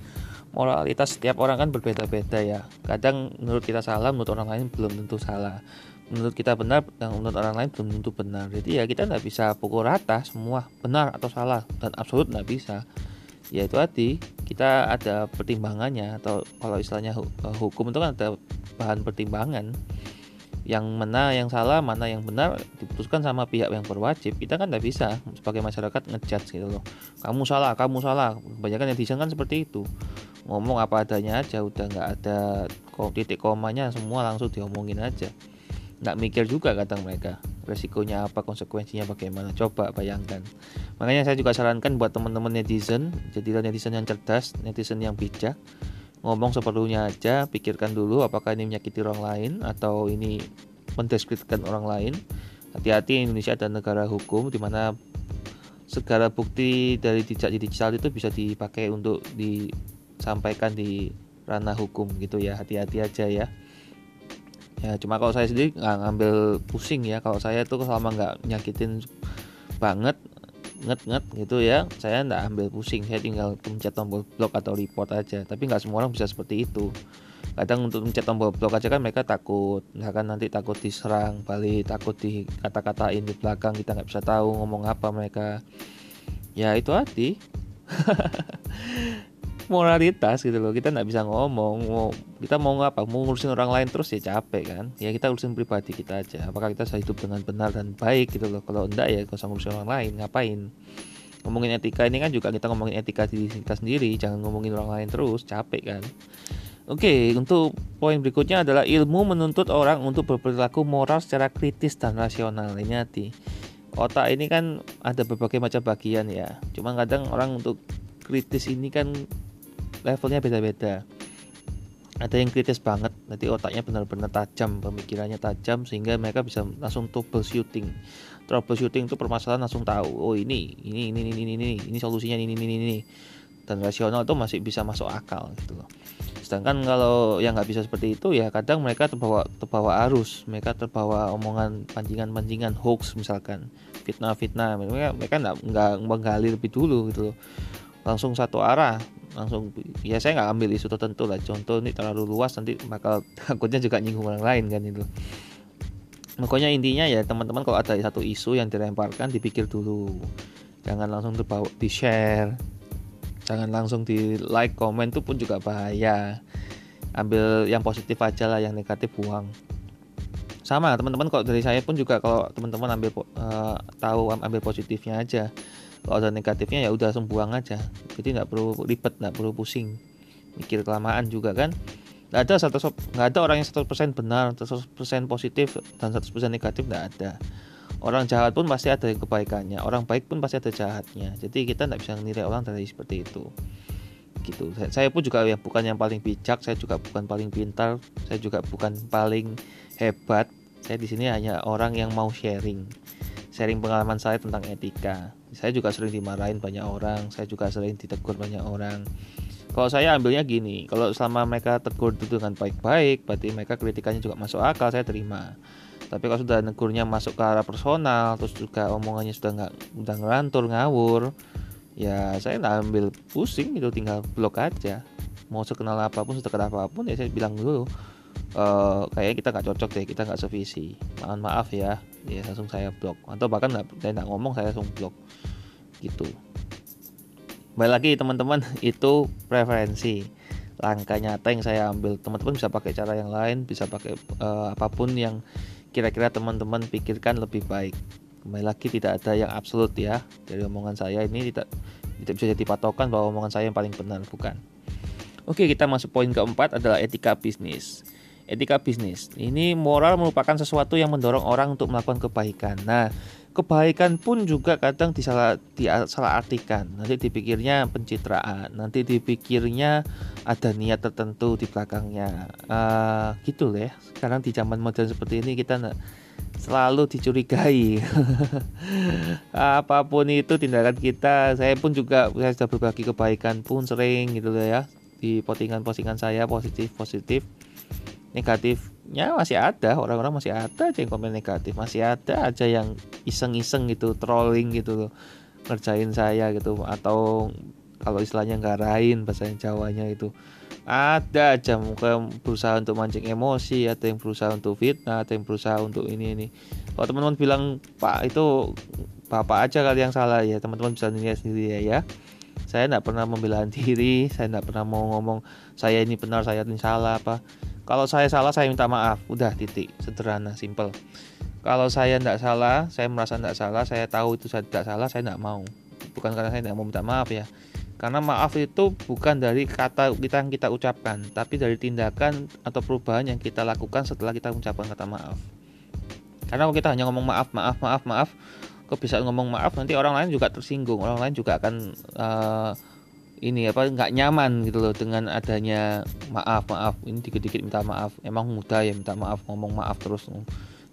[0.52, 2.68] Moralitas setiap orang kan berbeda-beda ya.
[2.84, 5.64] Kadang menurut kita salah menurut orang lain belum tentu salah.
[6.12, 8.52] Menurut kita benar dan menurut orang lain belum tentu benar.
[8.52, 12.84] Jadi ya kita nggak bisa pukul rata semua benar atau salah dan absolut nggak bisa.
[13.56, 17.16] Ya itu hati kita ada pertimbangannya atau kalau istilahnya
[17.60, 18.36] hukum itu kan ada
[18.78, 19.74] bahan pertimbangan.
[20.68, 24.36] Yang mana yang salah mana yang benar diputuskan sama pihak yang berwajib.
[24.36, 26.84] Kita kan nggak bisa sebagai masyarakat ngejudge gitu loh.
[27.24, 28.36] Kamu salah kamu salah.
[28.36, 29.88] Kebanyakan netizen kan seperti itu.
[30.48, 32.68] Ngomong apa adanya aja udah nggak ada
[33.16, 35.32] titik komanya semua langsung diomongin aja.
[36.04, 39.56] Nggak mikir juga kadang mereka resikonya apa konsekuensinya bagaimana.
[39.56, 40.44] Coba bayangkan.
[41.00, 45.56] Makanya saya juga sarankan buat teman-teman netizen jadilah netizen yang cerdas netizen yang bijak
[46.28, 50.44] ngomong seperlunya aja pikirkan dulu apakah ini menyakiti orang lain atau ini
[51.00, 52.14] mendeskripsikan orang lain.
[52.76, 54.92] Hati-hati Indonesia adalah negara hukum di mana
[55.88, 61.08] segala bukti dari jejak digital itu bisa dipakai untuk disampaikan di
[61.48, 62.60] ranah hukum gitu ya.
[62.60, 63.48] Hati-hati aja ya.
[64.84, 66.36] Ya cuma kalau saya sendiri nggak ngambil
[66.68, 67.24] pusing ya.
[67.24, 69.02] Kalau saya tuh selama nggak nyakitin
[69.80, 70.20] banget
[70.86, 71.90] nget nget gitu ya.
[71.98, 75.42] Saya nggak ambil pusing saya tinggal pencet tombol blok atau report aja.
[75.48, 76.94] Tapi nggak semua orang bisa seperti itu.
[77.58, 79.82] Kadang untuk mencet tombol blok aja kan mereka takut.
[79.98, 84.86] Misalkan nanti takut diserang balik takut di kata-katain di belakang kita nggak bisa tahu ngomong
[84.86, 85.66] apa mereka.
[86.58, 87.38] Ya itu hati
[89.68, 90.76] moralitas gitu loh.
[90.76, 92.08] Kita nggak bisa ngomong mau
[92.40, 93.04] kita mau ngapa?
[93.08, 94.86] Mau ngurusin orang lain terus ya capek kan?
[94.98, 96.48] Ya kita urusin pribadi kita aja.
[96.50, 98.64] Apakah kita bisa hidup dengan benar dan baik gitu loh?
[98.64, 100.60] Kalau enggak ya usah ngurusin orang lain ngapain?
[101.46, 104.12] Ngomongin etika ini kan juga kita ngomongin etika diri kita sendiri.
[104.20, 106.04] Jangan ngomongin orang lain terus capek kan?
[106.88, 112.72] Oke, untuk poin berikutnya adalah ilmu menuntut orang untuk berperilaku moral secara kritis dan rasional.
[112.80, 113.36] Ini hati.
[113.98, 116.62] Otak ini kan ada berbagai macam bagian ya.
[116.72, 117.82] Cuma kadang orang untuk
[118.24, 119.12] kritis ini kan
[120.06, 121.06] levelnya beda-beda.
[122.18, 127.86] Ada yang kritis banget nanti otaknya benar-benar tajam pemikirannya tajam sehingga mereka bisa langsung troubleshooting.
[128.50, 132.58] Troubleshooting itu permasalahan langsung tahu oh ini ini ini ini ini ini, ini solusinya ini
[132.58, 133.00] ini ini,
[133.70, 135.86] dan rasional itu masih bisa masuk akal gitu loh.
[136.48, 140.48] Sedangkan kalau yang nggak bisa seperti itu ya kadang mereka terbawa terbawa arus.
[140.48, 143.68] Mereka terbawa omongan pancingan-pancingan hoax misalkan.
[144.08, 147.36] Fitnah-fitnah mereka mereka nggak nggak menggali lebih dulu gitu loh.
[148.08, 148.96] Langsung satu arah
[149.38, 149.70] langsung
[150.02, 151.38] ya saya nggak ambil isu tertentu lah.
[151.38, 155.06] Contoh ini terlalu luas nanti bakal takutnya juga nyinggung orang lain kan itu.
[156.38, 160.18] Pokoknya intinya ya teman-teman kalau ada satu isu yang dilemparkan dipikir dulu.
[160.82, 162.58] Jangan langsung terbawa di share
[163.48, 166.44] jangan langsung di like komen itu pun juga bahaya.
[167.16, 169.48] Ambil yang positif aja lah yang negatif buang.
[170.68, 175.48] Sama teman-teman kalau dari saya pun juga kalau teman-teman ambil uh, tahu ambil positifnya aja
[176.04, 177.80] kalau ada negatifnya ya udah langsung buang aja.
[178.16, 179.98] Jadi nggak perlu ribet nggak perlu pusing.
[180.58, 181.74] Mikir kelamaan juga kan.
[182.32, 184.88] Nggak ada satu nggak ada orang yang 100% benar 100%
[185.32, 187.40] positif dan 100% negatif nggak ada.
[187.98, 189.82] Orang jahat pun pasti ada kebaikannya.
[189.82, 191.34] Orang baik pun pasti ada jahatnya.
[191.40, 193.50] Jadi kita nggak bisa menilai orang dari seperti itu.
[194.46, 194.72] Gitu.
[194.94, 198.62] Saya pun juga ya bukan yang paling bijak saya juga bukan paling pintar saya juga
[198.64, 199.58] bukan paling
[199.98, 200.48] hebat.
[200.86, 202.86] Saya di sini hanya orang yang mau sharing
[203.58, 205.34] sharing pengalaman saya tentang etika.
[205.50, 209.02] Saya juga sering dimarahin banyak orang saya juga sering ditegur banyak orang.
[209.74, 214.38] Kalau saya ambilnya gini kalau selama mereka tegur itu dengan baik-baik berarti mereka kritikannya juga
[214.38, 215.58] masuk akal saya terima.
[216.08, 219.72] Tapi kalau sudah negurnya masuk ke arah personal terus juga omongannya sudah nggak
[220.06, 221.22] udah ngelantur ngawur
[221.98, 225.02] ya saya nggak ambil pusing itu tinggal blok aja.
[225.50, 227.90] Mau sekenal apa pun sedekat apa pun ya saya bilang dulu
[228.56, 230.96] uh, kayaknya kita nggak cocok deh kita nggak sevisi.
[231.20, 233.18] Mohon maaf ya ya langsung saya blok.
[233.28, 235.12] Atau bahkan nggak saya nggak ngomong saya langsung blok.
[236.00, 236.30] Gitu.
[237.76, 240.24] Baik lagi teman-teman itu preferensi.
[240.78, 242.22] Langkah nyata yang saya ambil?
[242.22, 245.42] Teman-teman bisa pakai cara yang lain bisa pakai uh, apa pun yang
[245.90, 247.98] kira-kira teman-teman pikirkan lebih baik.
[248.46, 250.22] Kembali lagi tidak ada yang absolut ya.
[250.46, 251.66] Dari omongan saya ini tidak
[252.22, 254.54] tidak bisa jadi patokan bahwa omongan saya yang paling benar bukan.
[255.50, 258.04] Oke kita masuk poin keempat adalah etika bisnis
[258.48, 259.30] etika bisnis.
[259.36, 262.80] Ini moral merupakan sesuatu yang mendorong orang untuk melakukan kebaikan.
[262.88, 263.12] Nah,
[263.52, 266.88] kebaikan pun juga kadang disalah disalah artikan.
[266.96, 270.08] Nanti dipikirnya pencitraan, nanti dipikirnya
[270.48, 272.48] ada niat tertentu di belakangnya.
[272.72, 273.94] Uh, gitu lah ya.
[274.16, 275.92] Sekarang di zaman modern seperti ini kita
[276.58, 278.00] selalu dicurigai.
[279.82, 284.56] Apa pun itu tindakan kita, saya pun juga saya sudah berbagi kebaikan pun sering gitu
[284.56, 287.42] ya di postingan-postingan saya positif positif
[288.38, 292.94] negatifnya masih ada orang-orang masih ada aja yang komen negatif masih ada aja yang
[293.26, 295.10] iseng-iseng gitu trolling gitu
[295.66, 297.50] ngerjain saya gitu atau
[298.02, 300.32] kalau istilahnya ngarahin bahasa Jawanya itu.
[300.88, 305.84] Ada aja muka berusaha untuk mancing emosi ada yang berusaha untuk fitnah ada yang berusaha
[305.84, 306.48] untuk ini ini.
[306.96, 307.62] Kalau teman-teman bilang
[308.00, 308.72] pak itu
[309.28, 312.00] bapak aja kali yang salah ya teman-teman bisa nilai sendiri ya ya.
[312.72, 315.44] Saya tidak pernah membela diri saya tidak pernah mau ngomong
[315.76, 317.44] saya ini benar saya ini salah apa
[317.88, 319.24] kalau saya salah saya minta maaf.
[319.32, 319.96] Udah titik.
[320.04, 320.92] Sederhana simple.
[321.64, 325.24] Kalau saya tidak salah saya merasa tidak salah saya tahu itu saya tidak salah saya
[325.24, 325.64] tidak mau.
[326.12, 327.48] Bukan karena saya tidak mau minta maaf ya.
[327.98, 333.26] Karena maaf itu bukan dari kata kita yang kita ucapkan, tapi dari tindakan atau perubahan
[333.26, 335.40] yang kita lakukan setelah kita mengucapkan kata maaf.
[336.46, 338.30] Karena kalau kita hanya ngomong maaf, maaf, maaf, maaf,
[338.86, 341.74] kebiasaan ngomong maaf nanti orang lain juga tersinggung, orang lain juga akan
[342.22, 342.72] uh,
[343.42, 346.02] ini apa nggak nyaman gitu loh dengan adanya
[346.34, 346.96] maaf, maaf.
[347.06, 348.18] Ini dikit-dikit minta maaf.
[348.26, 350.26] Emang mudah ya minta maaf, ngomong maaf terus.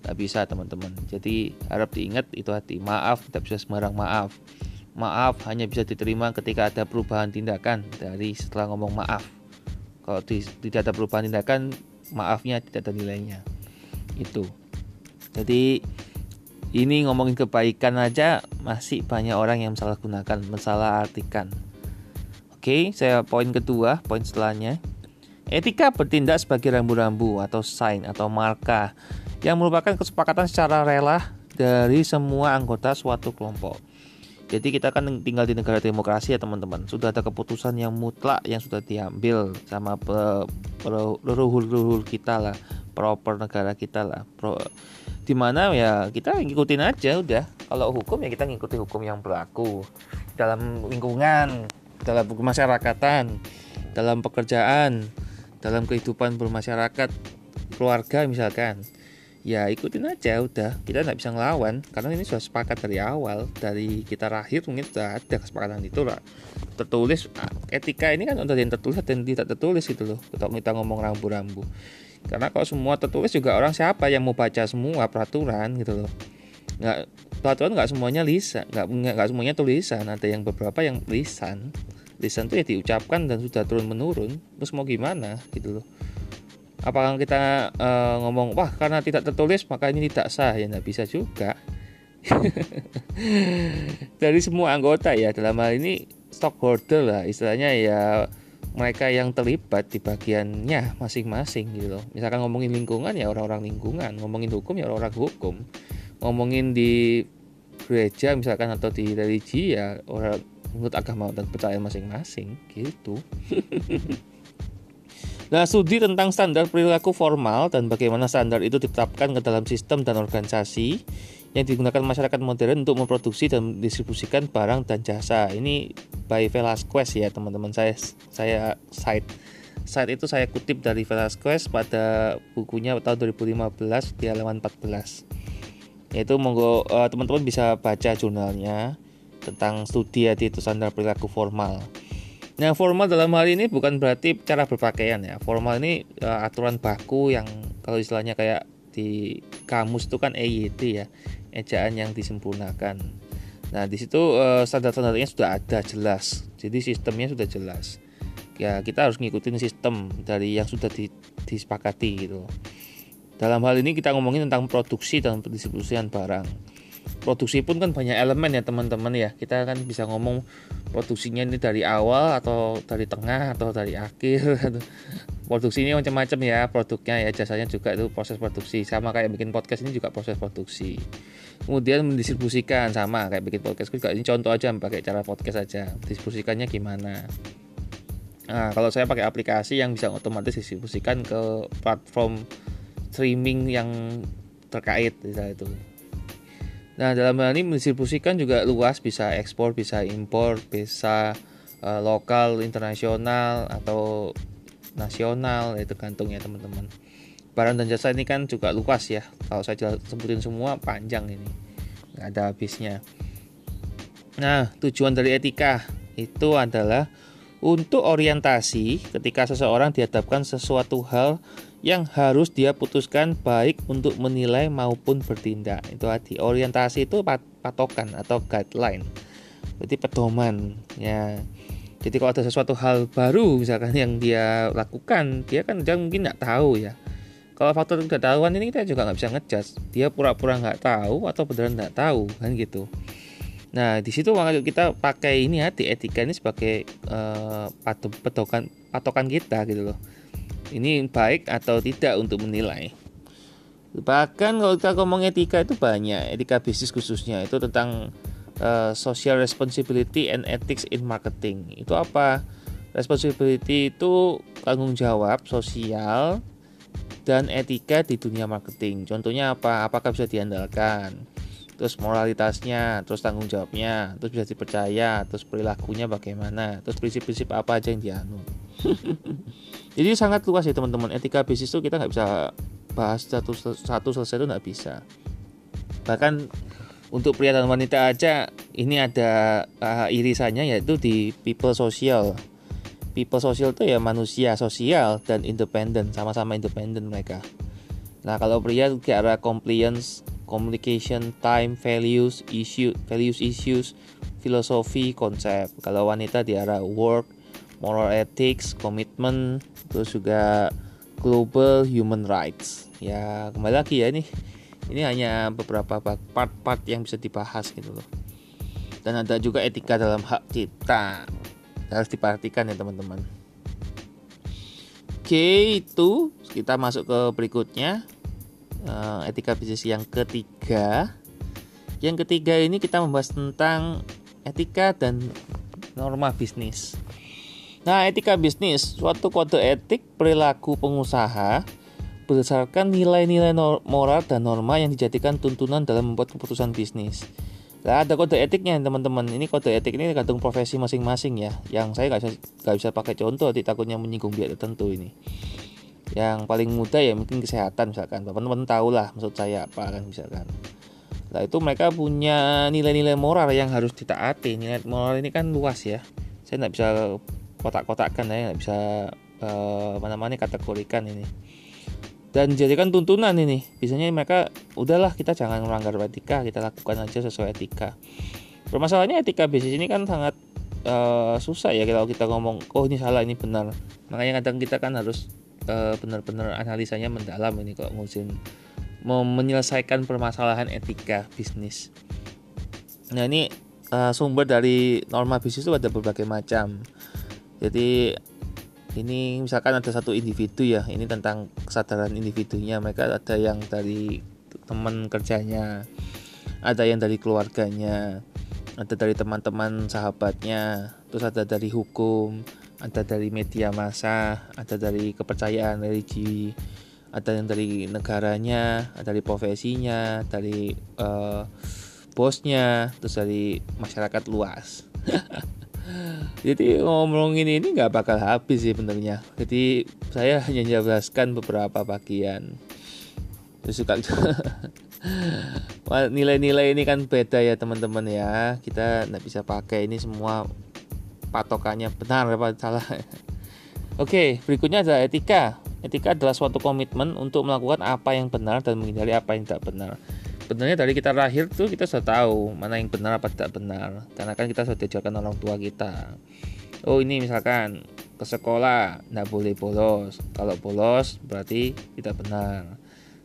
[0.04, 0.92] Nggak bisa teman-teman.
[1.09, 4.33] Jadi harap diingat itu hati maaf, tidak bisa sembarang maaf
[4.94, 9.26] maaf hanya bisa diterima ketika ada perubahan tindakan dari setelah ngomong maaf.
[10.07, 11.74] Kalau tidak ada perubahan tindakan,
[12.14, 13.40] maafnya tidak ada nilainya.
[14.14, 14.46] Itu.
[15.35, 15.83] Jadi
[16.74, 21.50] ini ngomongin kebaikan aja masih banyak orang yang salah gunakan, mensalah artikan.
[22.64, 24.81] Oke, saya poin kedua, poin setelahnya.
[25.53, 28.96] Etika bertindak sebagai rambu-rambu atau sign atau marka
[29.44, 33.77] yang merupakan kesepakatan secara rela dari semua anggota suatu kelompok.
[34.48, 36.88] Jadi kita kan tinggal di negara demokrasi ya teman-teman.
[36.88, 40.00] Sudah ada keputusan yang mutlak yang sudah diambil sama
[41.20, 42.57] leluhur-leluhur kita lah,
[42.96, 44.24] proper negara kita lah.
[44.40, 44.57] Pro,
[45.29, 47.44] di mana ya kita ngikutin aja udah.
[47.44, 49.85] Kalau hukum ya kita ngikuti hukum yang berlaku
[50.40, 51.68] dalam lingkungan,
[52.05, 53.40] dalam masyarakatan,
[53.97, 55.09] dalam pekerjaan,
[55.64, 57.09] dalam kehidupan bermasyarakat,
[57.75, 58.85] keluarga misalkan
[59.45, 60.81] ya ikutin aja udah.
[60.83, 65.21] Kita nggak bisa ngelawan karena ini sudah sepakat dari awal dari kita terakhir mungkin sudah
[65.21, 66.19] ada kesepakatan itu lah.
[66.75, 67.29] Tertulis
[67.69, 70.21] etika ini kan ada yang tertulis dan tidak tertulis itu loh.
[70.35, 71.62] Kalau kita ngomong rambu-rambu.
[72.25, 76.11] Karena kalau semua tertulis juga orang siapa yang mau baca semua peraturan gitu loh.
[76.81, 77.05] Nggak
[77.44, 81.76] peraturan nggak semuanya lisan nggak nggak semuanya tulisan ada yang beberapa yang lisan.
[82.16, 85.85] Lisan tuh ya diucapkan dan sudah turun menurun terus mau gimana gitu loh.
[86.80, 90.57] Apakah kita uh, ngomong wah karena tidak tertulis maka ini tidak sah.
[90.57, 91.61] Ya tidak bisa juga.
[94.24, 98.00] Dari semua anggota ya dalam hal ini stockholder lah istilahnya ya
[98.74, 102.04] mereka yang terlibat di bagiannya masing-masing gitu loh.
[102.11, 105.54] Misalkan ngomongin lingkungan ya orang-orang lingkungan, ngomongin hukum ya orang-orang hukum.
[106.18, 107.22] Ngomongin di
[107.85, 110.40] gereja misalkan atau di religi ya orang
[110.75, 113.20] menurut agama dan percaya masing-masing gitu.
[115.53, 120.16] Nah, studi tentang standar perilaku formal dan bagaimana standar itu ditetapkan ke dalam sistem dan
[120.16, 121.05] organisasi
[121.55, 125.53] yang digunakan masyarakat modern untuk memproduksi dan distribusikan barang dan jasa.
[125.55, 125.94] Ini
[126.27, 127.94] by Velasquez ya, teman-teman saya
[128.33, 129.29] saya site
[129.85, 135.54] site itu saya kutip dari Velasquez pada bukunya tahun 2015 di halaman 14.
[136.14, 138.94] Yaitu monggo uh, teman-teman bisa baca jurnalnya
[139.42, 141.83] tentang studi itu standar perilaku formal.
[142.55, 145.42] Nah, formal dalam hal ini bukan berarti cara berpakaian ya.
[145.42, 147.44] Formal ini uh, aturan baku yang
[147.83, 151.07] kalau istilahnya kayak di kamus itu kan EYT ya,
[151.50, 153.03] ejaan yang disempurnakan.
[153.74, 156.46] Nah, di situ uh, standar-standarnya sudah ada jelas.
[156.55, 157.98] Jadi sistemnya sudah jelas.
[158.55, 161.11] Ya, kita harus ngikutin sistem dari yang sudah di,
[161.50, 162.46] disepakati gitu.
[163.44, 166.48] Dalam hal ini kita ngomongin tentang produksi dan pendistribusian barang.
[167.20, 169.37] Produksi pun kan banyak elemen ya teman-teman ya.
[169.37, 170.40] Kita kan bisa ngomong
[170.88, 174.80] produksinya ini dari awal atau dari tengah atau dari akhir.
[175.44, 178.80] Produksi ini macam-macam ya produknya ya jasanya juga itu proses produksi.
[178.88, 180.97] Sama kayak bikin podcast ini juga proses produksi.
[181.68, 184.16] Kemudian mendistribusikan sama kayak bikin podcast juga.
[184.16, 185.92] Ini contoh aja pakai cara podcast aja.
[186.01, 187.28] Distribusikannya gimana?
[188.49, 192.40] Nah kalau saya pakai aplikasi yang bisa otomatis distribusikan ke platform
[193.15, 193.91] streaming yang
[194.75, 195.67] terkait itu
[196.95, 201.35] Nah, dalam hal ini mendistribusikan juga luas, bisa ekspor, bisa impor, bisa
[201.83, 204.31] uh, lokal, internasional atau
[204.95, 206.87] nasional, itu tergantung ya teman-teman.
[207.59, 209.27] Barang dan jasa ini kan juga luas ya.
[209.51, 211.51] Kalau saya sebutin semua panjang ini,
[212.15, 213.03] nggak ada habisnya.
[214.39, 215.83] Nah, tujuan dari etika
[216.15, 217.11] itu adalah
[217.65, 221.41] untuk orientasi ketika seseorang dihadapkan sesuatu hal
[221.81, 225.81] yang harus dia putuskan baik untuk menilai maupun bertindak.
[225.89, 227.25] Itu arti orientasi itu
[227.65, 229.01] patokan atau guideline.
[229.81, 231.41] Berarti pedoman ya.
[232.05, 236.45] Jadi kalau ada sesuatu hal baru misalkan yang dia lakukan, dia kan jangan mungkin nggak
[236.45, 236.93] tahu ya.
[237.57, 239.71] Kalau faktor ketidaktahuan ini kita juga nggak bisa ngejudge.
[239.89, 242.85] Dia pura-pura nggak tahu atau beneran nggak tahu kan gitu.
[243.75, 244.31] Nah di situ
[244.62, 247.66] kita pakai ini hati etika ini sebagai uh,
[248.22, 249.99] patokan patokan kita gitu loh
[250.75, 252.95] ini baik atau tidak untuk menilai.
[253.95, 258.11] Bahkan kalau kita ngomong etika itu banyak, etika bisnis khususnya itu tentang
[258.59, 261.70] uh, social responsibility and ethics in marketing.
[261.79, 262.43] Itu apa?
[262.91, 266.43] Responsibility itu tanggung jawab sosial
[267.22, 269.07] dan etika di dunia marketing.
[269.07, 269.87] Contohnya apa?
[269.87, 271.14] Apakah bisa diandalkan?
[271.75, 277.91] Terus moralitasnya, terus tanggung jawabnya, terus bisa dipercaya, terus perilakunya bagaimana, terus prinsip-prinsip apa aja
[277.91, 278.47] yang dianut.
[279.99, 281.11] Jadi sangat luas ya teman-teman.
[281.11, 282.55] Etika bisnis itu kita nggak bisa
[282.95, 285.03] bahas satu satu selesai itu nggak bisa.
[286.07, 286.47] Bahkan
[287.14, 292.35] untuk pria dan wanita aja ini ada uh, irisannya yaitu di people social.
[293.14, 297.39] People social itu ya manusia sosial dan independen, sama-sama independen mereka.
[298.27, 303.92] Nah, kalau pria ke arah compliance, communication, time, values, issue, values issues,
[304.45, 305.72] filosofi, konsep.
[305.80, 307.28] Kalau wanita di arah work,
[307.80, 309.61] moral ethics, komitmen,
[309.92, 310.72] terus juga
[311.20, 312.88] global human rights.
[313.01, 314.24] Ya, kembali lagi ya ini
[314.92, 316.01] ini hanya beberapa
[316.36, 318.07] part-part yang bisa dibahas gitu loh.
[319.05, 321.28] Dan ada juga etika dalam hak cipta.
[321.92, 323.20] Harus diperhatikan ya teman-teman.
[325.20, 328.05] Oke, itu kita masuk ke berikutnya.
[328.85, 331.16] Uh, etika bisnis yang ketiga.
[332.05, 334.05] Yang ketiga ini kita membahas tentang
[334.45, 335.24] etika dan
[335.97, 336.93] norma bisnis.
[337.89, 341.64] Nah, etika bisnis, suatu kode etik perilaku pengusaha
[342.24, 343.53] berdasarkan nilai-nilai
[343.85, 347.24] moral dan norma yang dijadikan tuntunan dalam membuat keputusan bisnis.
[347.85, 349.28] Nah, ada kode etiknya teman-teman.
[349.28, 351.53] Ini kode etik ini tergantung profesi masing-masing ya.
[351.68, 355.12] Yang saya nggak bisa bisa pakai contoh, takutnya menyinggung pihak tertentu ini.
[356.15, 358.23] Yang paling mudah ya mungkin kesehatan misalkan.
[358.23, 360.47] Teman-teman tahu lah maksud saya apa kan misalkan.
[361.35, 364.55] Nah itu mereka punya nilai-nilai moral yang harus ditaati.
[364.55, 366.01] Nilai moral ini kan luas ya.
[366.47, 366.87] Saya nggak bisa
[367.65, 369.09] kotak-kotakkan ya nggak bisa
[369.41, 371.25] uh, mana mana kategorikan ini
[372.37, 377.57] dan jadikan tuntunan ini biasanya mereka udahlah kita jangan melanggar etika kita lakukan aja sesuai
[377.57, 377.97] etika
[378.69, 380.37] permasalahannya etika bisnis ini kan sangat
[380.85, 383.73] uh, susah ya kalau kita ngomong oh ini salah ini benar
[384.12, 385.33] makanya kadang kita kan harus
[385.69, 388.33] uh, benar-benar analisanya mendalam ini kalau ngurusin
[389.05, 391.93] mau menyelesaikan permasalahan etika bisnis.
[393.12, 393.53] Nah ini
[393.93, 396.81] uh, sumber dari norma bisnis itu ada berbagai macam.
[397.61, 398.17] Jadi
[398.95, 402.81] ini misalkan ada satu individu ya ini tentang kesadaran individunya.
[402.81, 404.25] Mereka ada yang dari
[404.65, 405.85] teman kerjanya
[406.65, 408.25] ada yang dari keluarganya
[408.75, 412.43] ada dari teman-teman sahabatnya terus ada dari hukum
[412.85, 416.53] ada dari media massa ada dari kepercayaan religi
[417.14, 421.49] ada yang dari negaranya ada dari profesinya dari uh,
[422.12, 424.87] bosnya terus dari masyarakat luas.
[426.47, 432.57] Jadi ngomongin ini nggak bakal habis sih benernya jadi saya hanya jelaskan beberapa bagian.
[433.61, 434.01] Terus juga
[436.16, 438.57] nilai-nilai ini kan beda ya teman-teman ya.
[438.64, 440.49] Kita nggak bisa pakai ini semua
[441.35, 442.87] patokannya benar apa salah?
[444.03, 445.59] Oke berikutnya adalah etika.
[445.82, 449.99] Etika adalah suatu komitmen untuk melakukan apa yang benar dan menghindari apa yang tidak benar.
[450.47, 454.07] Sebenarnya dari kita lahir tuh kita sudah tahu mana yang benar apa tidak benar.
[454.14, 456.14] Karena kan kita sudah diajarkan orang tua kita.
[456.87, 457.82] Oh ini misalkan
[458.14, 460.22] ke sekolah nggak boleh bolos.
[460.32, 462.78] Kalau bolos berarti tidak benar.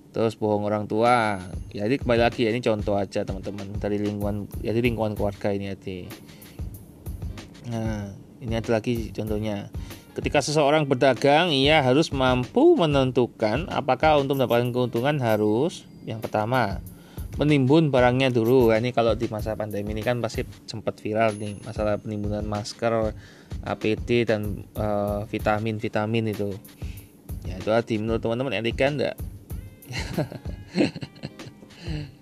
[0.09, 1.37] Terus bohong orang tua.
[1.69, 6.09] Jadi kembali lagi ya ini contoh aja teman-teman dari lingkungan jadi lingkungan keluarga ini aja
[7.69, 8.09] nah
[8.41, 9.69] ini ada lagi contohnya.
[10.17, 16.83] Ketika seseorang berdagang ia harus mampu menentukan apakah untuk mendapatkan keuntungan harus yang pertama
[17.39, 18.73] menimbun barangnya dulu.
[18.75, 23.15] Ini kalau di masa pandemi ini kan pasti sempat viral nih masalah penimbunan masker
[23.63, 26.51] APD dan uh, vitamin vitamin itu.
[27.47, 29.15] Ya itu arti menurut teman-teman etika enggak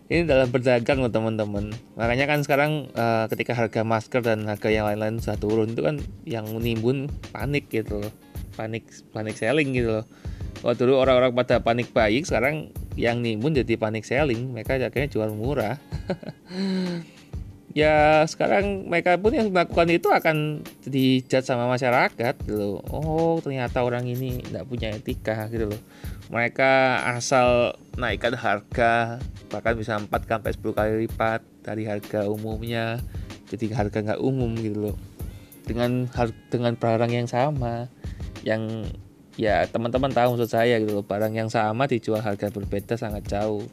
[0.07, 1.75] ini dalam berdagang loh teman-teman.
[1.99, 5.99] Makanya kan sekarang uh, ketika harga masker dan harga yang lain-lain sudah turun itu kan
[6.23, 8.11] yang menimbun panik gitu loh.
[8.55, 10.05] Panik panik selling gitu loh.
[10.63, 14.55] Kalau dulu orang-orang pada panik baik sekarang yang nimbun jadi panik selling.
[14.55, 15.75] Mereka akhirnya jual murah.
[17.77, 22.81] Ya sekarang mereka pun yang melakukan itu akan dijat sama masyarakat gitu loh.
[22.89, 25.81] Oh ternyata orang ini tidak punya etika gitu loh.
[26.27, 32.99] Mereka asal naikkan harga bahkan bisa 4 sampai 10 kali lipat dari harga umumnya.
[33.47, 34.97] Jadi harga nggak umum gitu loh.
[35.63, 36.07] Dengan
[36.51, 37.87] dengan barang yang sama
[38.43, 38.87] yang
[39.39, 41.05] ya teman-teman tahu maksud saya gitu loh.
[41.07, 43.63] Barang yang sama dijual harga berbeda sangat jauh.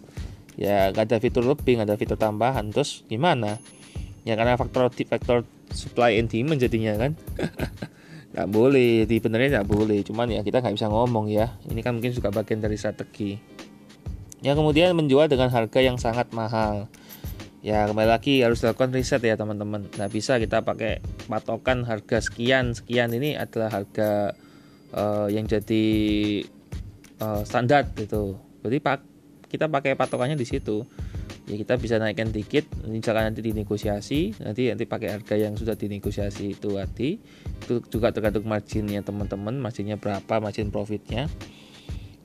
[0.54, 2.70] Ya nggak ada fitur lebih nggak ada fitur tambahan.
[2.70, 3.58] Terus gimana?
[4.22, 5.42] Ya karena faktor faktor
[5.74, 7.12] supply and demand jadinya kan
[8.34, 10.02] nggak boleh di benernya nggak boleh.
[10.02, 11.54] Cuman ya kita nggak bisa ngomong ya.
[11.70, 13.38] Ini kan mungkin juga bagian dari strategi.
[14.42, 16.90] Ya kemudian menjual dengan harga yang sangat mahal.
[17.64, 19.88] Ya kembali lagi harus dilakukan riset ya teman-teman.
[19.88, 23.14] Nggak bisa kita pakai patokan harga sekian sekian.
[23.14, 24.34] Ini adalah harga
[24.92, 25.86] uh, yang jadi
[27.22, 28.36] uh, standar gitu.
[28.66, 29.00] Jadi pak
[29.48, 30.82] kita pakai patokannya di situ
[31.44, 32.64] ya kita bisa naikkan dikit.
[32.88, 37.20] Misalkan nanti dinegosiasi nanti nanti pakai harga yang sudah dinegosiasi itu hati
[37.64, 41.28] itu juga tergantung marginnya teman-teman marginnya berapa margin profitnya.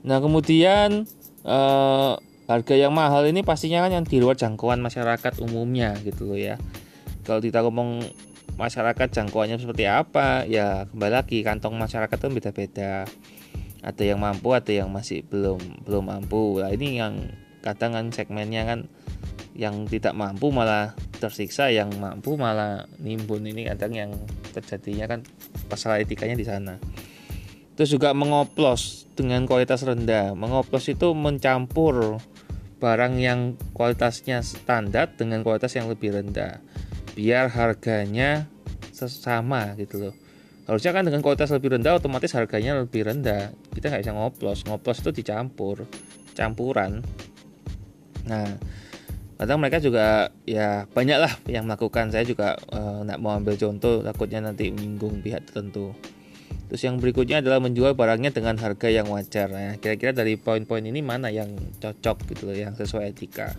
[0.08, 1.04] Nah kemudian
[1.44, 2.16] uh,
[2.48, 6.56] harga yang mahal ini pastinya kan yang di luar jangkauan masyarakat umumnya gitu loh ya.
[7.28, 8.02] Kalau kita ngomong
[8.58, 13.08] masyarakat jangkauannya seperti apa ya kembali lagi kantong masyarakat itu beda-beda.
[13.80, 16.60] Ada yang mampu ada yang masih belum belum mampu.
[16.60, 18.80] Nah ini yang kadang kan segmennya kan
[19.60, 23.44] yang tidak mampu malah tersiksa yang mampu malah nimbun.
[23.44, 24.12] Ini kadang yang
[24.56, 25.20] terjadinya kan
[25.68, 26.80] masalah etikanya di sana.
[27.76, 30.32] Terus juga mengoplos dengan kualitas rendah.
[30.32, 32.24] Mengoplos itu mencampur
[32.80, 36.64] barang yang kualitasnya standar dengan kualitas yang lebih rendah.
[37.20, 38.48] Biar harganya
[38.96, 40.16] sesama gitu loh.
[40.72, 43.52] Harusnya kan dengan kualitas lebih rendah otomatis harganya lebih rendah.
[43.76, 44.64] Kita nggak bisa ngoplos.
[44.64, 45.84] Ngoplos itu dicampur.
[46.32, 47.04] Campuran.
[48.24, 48.48] Nah
[49.40, 52.12] kadang mereka juga ya banyak lah yang melakukan.
[52.12, 55.96] Saya juga uh, nggak mau ambil contoh takutnya nanti menyinggung pihak tertentu.
[56.68, 61.02] Terus yang berikutnya adalah menjual barangnya dengan harga yang wajar nah kira-kira dari poin-poin ini
[61.02, 61.50] mana yang
[61.82, 63.56] cocok gitu loh yang sesuai etika?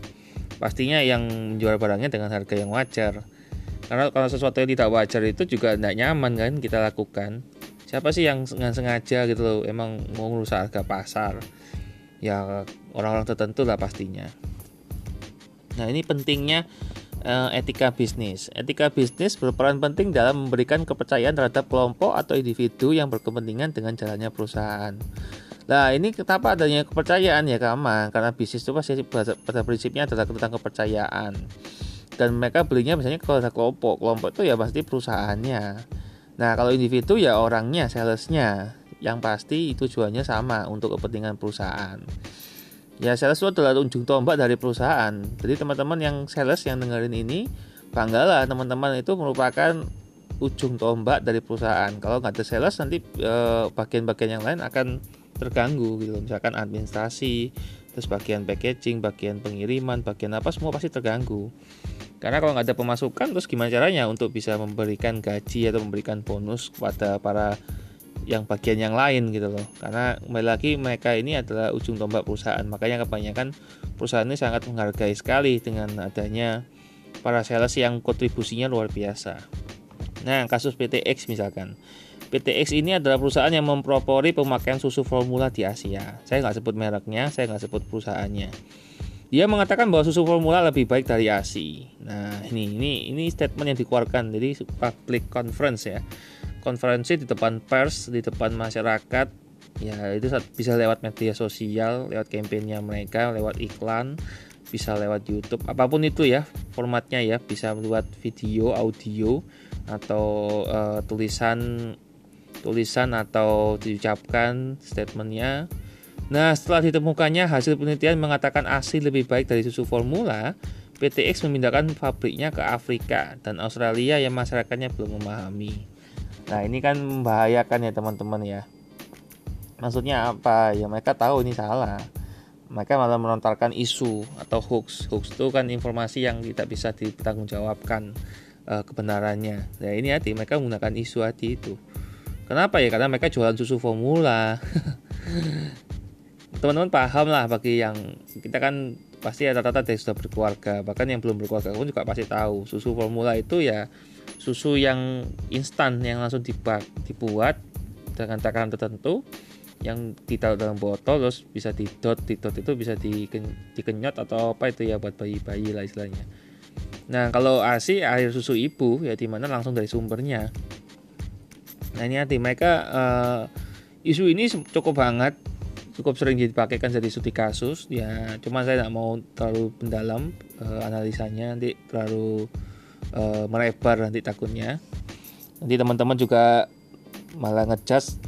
[0.60, 1.24] Pastinya yang
[1.56, 3.24] menjual barangnya dengan harga yang wajar.
[3.88, 7.40] Karena kalau sesuatu yang tidak wajar itu juga tidak nyaman kan kita lakukan.
[7.88, 11.40] Siapa sih yang nggak sengaja gitu loh emang mau merusak harga pasar?
[12.20, 14.28] Ya orang-orang tertentu lah pastinya
[15.80, 16.68] nah ini pentingnya
[17.24, 18.48] uh, etika bisnis.
[18.52, 24.28] Etika bisnis berperan penting dalam memberikan kepercayaan terhadap kelompok atau individu yang berkepentingan dengan jalannya
[24.32, 24.94] perusahaan.
[25.70, 27.46] Nah ini kenapa adanya kepercayaan?
[27.46, 31.32] Ya Kama Karena bisnis itu pasti pada prinsipnya adalah tentang kepercayaan.
[32.18, 34.02] Dan mereka belinya misalnya kalau ada kelompok.
[34.02, 35.62] Kelompok itu ya pasti perusahaannya.
[36.36, 38.76] Nah kalau individu ya orangnya salesnya.
[39.00, 42.04] Yang pasti tujuannya sama untuk kepentingan perusahaan
[43.00, 45.12] ya sales itu adalah ujung tombak dari perusahaan.
[45.40, 47.48] Jadi teman-teman yang sales yang dengerin ini
[47.90, 49.82] banggalah teman-teman itu merupakan
[50.40, 51.90] ujung tombak dari perusahaan.
[51.96, 55.00] Kalau nggak ada sales nanti eh, bagian-bagian yang lain akan
[55.40, 56.20] terganggu gitu.
[56.20, 57.52] Misalkan administrasi
[57.90, 61.48] terus bagian packaging bagian pengiriman bagian apa semua pasti terganggu.
[62.20, 66.68] Karena kalau nggak ada pemasukan terus gimana caranya untuk bisa memberikan gaji atau memberikan bonus
[66.68, 67.56] kepada para
[68.28, 69.64] yang bagian yang lain gitu loh.
[69.80, 72.62] Karena kembali lagi mereka ini adalah ujung tombak perusahaan.
[72.64, 73.52] Makanya kebanyakan
[73.96, 76.64] perusahaan ini sangat menghargai sekali dengan adanya
[77.20, 79.40] para sales yang kontribusinya luar biasa.
[80.24, 81.76] Nah kasus PTX misalkan.
[82.30, 86.22] PTX ini adalah perusahaan yang mempropori pemakaian susu formula di Asia.
[86.22, 88.50] Saya nggak sebut mereknya saya nggak sebut perusahaannya.
[89.30, 91.86] Dia mengatakan bahwa susu formula lebih baik dari ASI.
[92.02, 94.34] Nah, ini ini ini statement yang dikeluarkan.
[94.34, 96.02] Jadi public conference ya.
[96.60, 99.28] Konferensi di depan pers, di depan masyarakat.
[99.80, 104.20] Ya, itu bisa lewat media sosial, lewat kampanye mereka, lewat iklan,
[104.68, 106.44] bisa lewat YouTube, apa pun itu ya
[106.76, 109.40] formatnya ya, bisa buat video, audio
[109.88, 110.24] atau
[110.68, 111.92] uh, tulisan
[112.60, 115.70] tulisan atau diucapkan statementnya
[116.30, 120.54] Nah, setelah ditemukannya hasil penelitian mengatakan ASI lebih baik dari susu formula,
[121.02, 125.90] PTX memindahkan pabriknya ke Afrika dan Australia yang masyarakatnya belum memahami.
[126.50, 128.62] Nah, ini kan membahayakan ya teman-teman ya.
[129.78, 130.74] Maksudnya apa?
[130.74, 132.02] Ya mereka tahu ini salah.
[132.66, 135.06] Mereka malah melontarkan isu atau hoax.
[135.10, 138.18] Hoax itu kan informasi yang tidak bisa dipertanggungjawabkan
[138.66, 139.70] uh, kebenarannya.
[139.78, 141.78] Nah, ini hati mereka menggunakan isu hati itu.
[142.50, 142.90] Kenapa ya?
[142.90, 144.58] Karena mereka jualan susu formula.
[146.60, 147.96] teman-teman paham lah bagi yang
[148.26, 152.92] kita kan pasti rata-rata sudah berkeluarga bahkan yang belum berkeluarga pun juga pasti tahu susu
[152.92, 153.88] formula itu ya
[154.40, 157.60] susu yang instan yang langsung dibuat dibuat
[158.16, 159.20] dengan takaran tertentu
[159.80, 162.96] yang ditaruh dalam botol terus bisa didot didot itu bisa
[163.76, 166.24] dikenyot atau apa itu ya buat bayi-bayi lah istilahnya
[167.10, 170.46] Nah, kalau ASI air susu ibu ya di mana langsung dari sumbernya.
[171.98, 173.42] Nah, ini hati mereka uh,
[174.06, 175.34] isu ini cukup banget
[175.90, 180.32] cukup sering dipakai kan jadi studi kasus ya cuma saya tidak mau terlalu mendalam
[180.62, 182.48] uh, analisanya nanti terlalu
[183.14, 184.78] uh, melebar nanti takutnya
[185.60, 186.66] nanti teman-teman juga
[187.36, 188.18] malah ngecas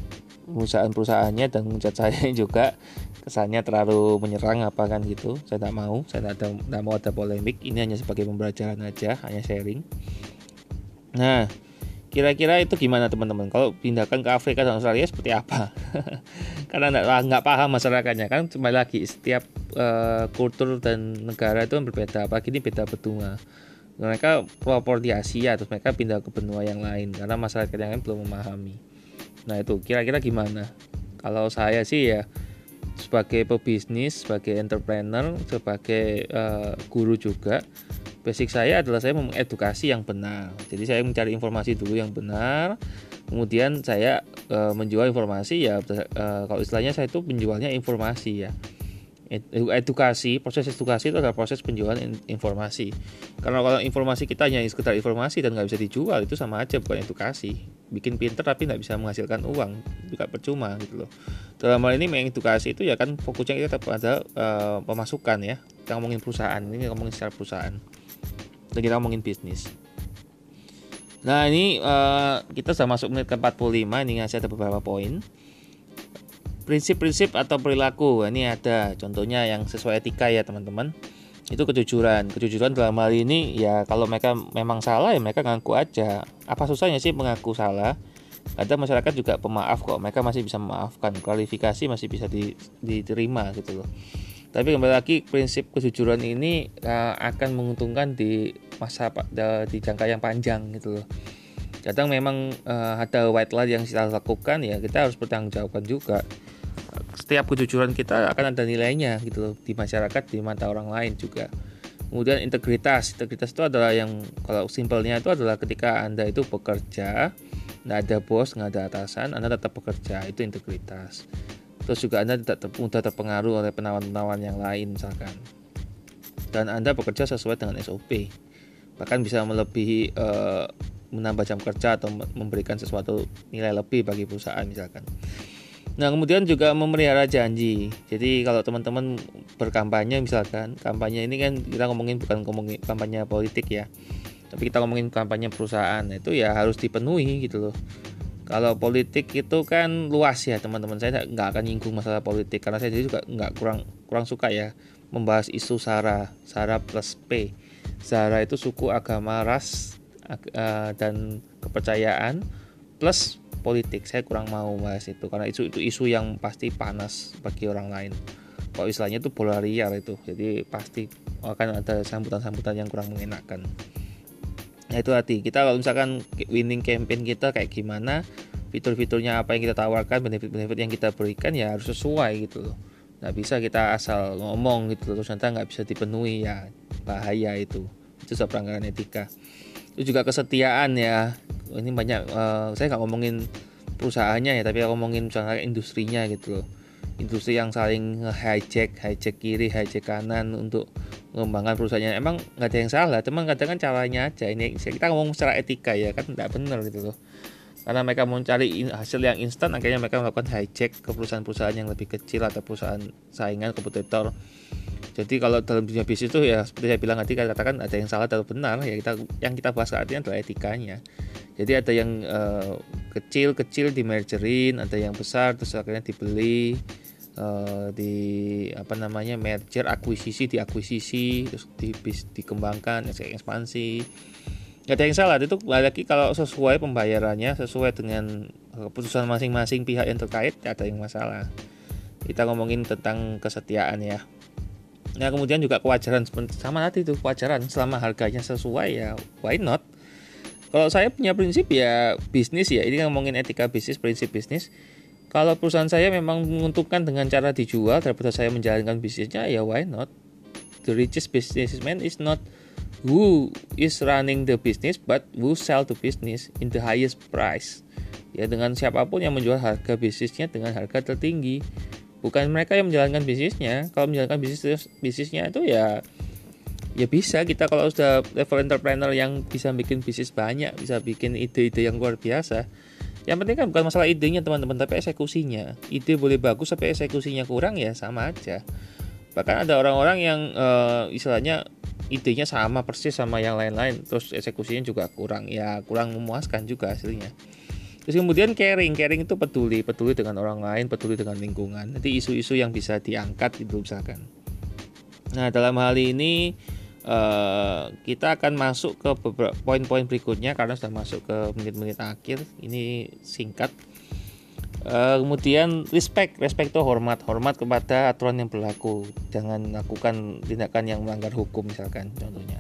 [0.46, 2.74] perusahaan-perusahaannya dan mencat saya juga
[3.22, 7.62] kesannya terlalu menyerang apa kan gitu saya tidak mau saya tidak, tidak mau ada polemik
[7.62, 9.86] ini hanya sebagai pembelajaran aja hanya sharing
[11.14, 11.46] nah
[12.12, 13.48] Kira-kira itu gimana teman-teman?
[13.48, 15.72] Kalau pindahkan ke Afrika dan Australia seperti apa?
[16.70, 18.52] Karena nggak nggak paham masyarakatnya kan.
[18.52, 19.40] Cuma lagi setiap
[19.80, 22.28] uh, kultur dan negara itu kan berbeda.
[22.28, 23.40] Apalagi ini beda benua.
[24.00, 28.02] Mereka proper di Asia, terus mereka pindah ke benua yang lain karena masyarakat yang lain
[28.02, 28.76] belum memahami.
[29.46, 30.68] Nah itu kira-kira gimana?
[31.20, 32.26] Kalau saya sih ya
[32.98, 37.62] sebagai pebisnis, sebagai entrepreneur, sebagai uh, guru juga
[38.22, 40.54] basic saya adalah saya mengedukasi yang benar.
[40.70, 42.78] Jadi saya mencari informasi dulu yang benar,
[43.26, 48.50] kemudian saya e, menjual informasi ya e, kalau istilahnya saya itu penjualnya informasi ya.
[49.32, 51.96] Edukasi, proses edukasi itu adalah proses penjualan
[52.28, 52.92] informasi.
[53.40, 57.00] Karena kalau informasi kita hanya sekedar informasi dan nggak bisa dijual itu sama aja bukan
[57.00, 57.64] edukasi.
[57.88, 59.72] Bikin pinter tapi nggak bisa menghasilkan uang,
[60.12, 61.10] juga percuma gitu loh.
[61.56, 64.46] Dalam hal ini mengedukasi itu ya kan fokusnya kita pada e,
[64.84, 65.56] pemasukan ya.
[65.80, 67.72] Kita ngomongin perusahaan, ini ngomongin secara perusahaan
[68.72, 69.68] dan kita ngomongin bisnis
[71.22, 75.22] nah ini uh, kita sudah masuk menit ke 45 ini ngasih ada beberapa poin
[76.62, 78.26] prinsip-prinsip atau perilaku.
[78.26, 80.94] Ini ada contohnya yang sesuai etika ya teman-teman.
[81.50, 82.30] Itu kejujuran.
[82.30, 86.22] Kejujuran dalam hal ini ya kalau mereka memang salah ya mereka ngaku aja.
[86.46, 87.98] Apa susahnya sih mengaku salah?
[88.58, 89.98] Kadang masyarakat juga pemaaf kok.
[89.98, 91.14] Mereka masih bisa memaafkan.
[91.18, 92.26] Kualifikasi masih bisa
[92.82, 93.88] diterima gitu loh.
[94.52, 99.08] Tapi kembali lagi prinsip kejujuran ini uh, akan menguntungkan di masa
[99.64, 101.06] di jangka yang panjang gitu loh.
[101.82, 106.20] Kadang memang uh, ada white lie yang kita lakukan ya kita harus bertanggung jawabkan juga.
[107.16, 111.48] Setiap kejujuran kita akan ada nilainya gitu loh di masyarakat di mata orang lain juga.
[112.12, 117.32] Kemudian integritas, integritas itu adalah yang kalau simpelnya itu adalah ketika anda itu bekerja,
[117.88, 121.24] nggak ada bos, nggak ada atasan, anda tetap bekerja itu integritas.
[121.82, 125.34] Terus juga Anda tidak ter mudah terpengaruh oleh penawaran-penawaran yang lain misalkan.
[126.54, 128.30] Dan Anda bekerja sesuai dengan SOP
[129.00, 130.68] bahkan bisa melebihi uh,
[131.10, 135.02] menambah jam kerja atau memberikan sesuatu nilai lebih bagi perusahaan misalkan
[136.00, 137.92] Nah kemudian juga memelihara janji.
[138.08, 139.20] Jadi kalau teman-teman
[139.60, 143.84] berkampanye misalkan, kampanye ini kan kita ngomongin bukan ngomongin kampanye politik ya,
[144.48, 146.04] tapi kita ngomongin kampanye perusahaan.
[146.08, 147.74] Itu ya harus dipenuhi gitu loh.
[148.48, 150.96] Kalau politik itu kan luas ya teman-teman.
[150.96, 154.72] Saya nggak akan nyinggung masalah politik karena saya juga nggak kurang kurang suka ya
[155.12, 157.52] membahas isu sara, sara plus P.
[158.00, 162.40] Sara itu suku, agama, ras uh, dan kepercayaan
[162.96, 164.04] plus politik.
[164.10, 168.12] Saya kurang mau bahas itu karena itu itu isu yang pasti panas bagi orang lain.
[168.74, 171.06] Kalau istilahnya itu bola liar itu, jadi pasti
[171.44, 173.68] akan ada sambutan-sambutan yang kurang mengenakan.
[174.92, 176.20] Nah itu hati kita kalau misalkan
[176.52, 178.26] winning campaign kita kayak gimana
[178.72, 182.76] fitur-fiturnya apa yang kita tawarkan benefit-benefit yang kita berikan ya harus sesuai gitu loh
[183.22, 186.66] nggak bisa kita asal ngomong gitu loh terus nanti nggak bisa dipenuhi ya
[187.06, 187.86] bahaya itu
[188.24, 189.30] itu sebuah pelanggaran etika
[189.96, 191.36] itu juga kesetiaan ya.
[191.72, 193.44] Ini banyak uh, saya nggak ngomongin
[193.96, 196.66] perusahaannya ya tapi ngomongin misalnya industrinya gitu loh.
[197.20, 200.88] Industri yang saling hijack hijack kiri hijack kanan untuk
[201.36, 202.16] mengembangkan perusahaannya.
[202.16, 204.48] Emang nggak ada yang salah cuman kadang kan caranya aja.
[204.48, 207.16] Ini kita ngomong secara etika ya kan tidak benar gitu loh.
[207.82, 212.06] Karena mereka mau cari hasil yang instan akhirnya mereka melakukan hijack ke perusahaan-perusahaan yang lebih
[212.14, 213.02] kecil atau perusahaan
[213.34, 214.30] saingan kompetitor
[215.12, 218.24] jadi kalau dalam dunia bisnis itu ya seperti saya bilang tadi katakan ada yang salah
[218.24, 221.04] atau benar ya kita yang kita bahas saat ini adalah etikanya.
[221.52, 222.80] Jadi ada yang uh,
[223.12, 226.80] kecil-kecil di mergerin ada yang besar terus akhirnya dibeli
[227.36, 228.14] uh, di
[228.72, 231.92] apa namanya merger akuisisi diakuisisi terus di,
[232.32, 233.88] dikembangkan ekspansi.
[234.88, 240.16] Nggak ada yang salah itu lagi kalau sesuai pembayarannya sesuai dengan keputusan masing-masing pihak yang
[240.16, 241.44] terkait tidak ada yang masalah.
[242.24, 244.24] Kita ngomongin tentang kesetiaan ya
[245.20, 246.24] nah kemudian juga kewajaran
[246.56, 249.12] sama tadi itu kewajaran selama harganya sesuai ya
[249.44, 249.84] why not?
[250.72, 252.80] Kalau saya punya prinsip ya bisnis ya.
[252.80, 254.72] Ini ngomongin etika bisnis prinsip bisnis.
[255.28, 260.08] Kalau perusahaan saya memang menguntungkan dengan cara dijual daripada saya menjalankan bisnisnya ya why not?
[260.88, 262.40] The richest businessman is not
[263.04, 267.84] who is running the business but who sell the business in the highest price.
[268.32, 271.60] Ya dengan siapa pun yang menjual harga bisnisnya dengan harga tertinggi
[272.22, 273.90] bukan mereka yang menjalankan bisnisnya.
[273.90, 276.00] Kalau menjalankan bisnis bisnisnya itu ya
[276.94, 277.42] ya bisa.
[277.42, 282.16] Kita kalau sudah level entrepreneur yang bisa bikin bisnis banyak bisa bikin ide-ide yang luar
[282.16, 282.70] biasa.
[283.26, 285.74] Yang penting kan bukan masalah idenya teman-teman tapi eksekusinya.
[285.90, 288.62] Ide boleh bagus tapi eksekusinya kurang ya sama aja.
[289.34, 291.66] Bahkan ada orang-orang yang uh, istilahnya
[292.12, 294.02] idenya sama persis sama yang lain-lain.
[294.06, 295.46] Terus eksekusinya juga kurang.
[295.46, 297.30] Ya kurang memuaskan juga hasilnya
[298.02, 302.58] terus kemudian caring caring itu peduli peduli dengan orang lain peduli dengan lingkungan nanti isu-isu
[302.58, 304.26] yang bisa diangkat itu misalkan
[305.32, 306.58] nah dalam hal ini
[307.06, 313.08] uh, kita akan masuk ke beberapa poin-poin berikutnya karena sudah masuk ke menit-menit akhir ini
[313.22, 313.70] singkat
[314.82, 319.06] Uh, kemudian respect, respect itu hormat, hormat kepada aturan yang berlaku.
[319.30, 322.58] Jangan lakukan tindakan yang melanggar hukum misalkan contohnya.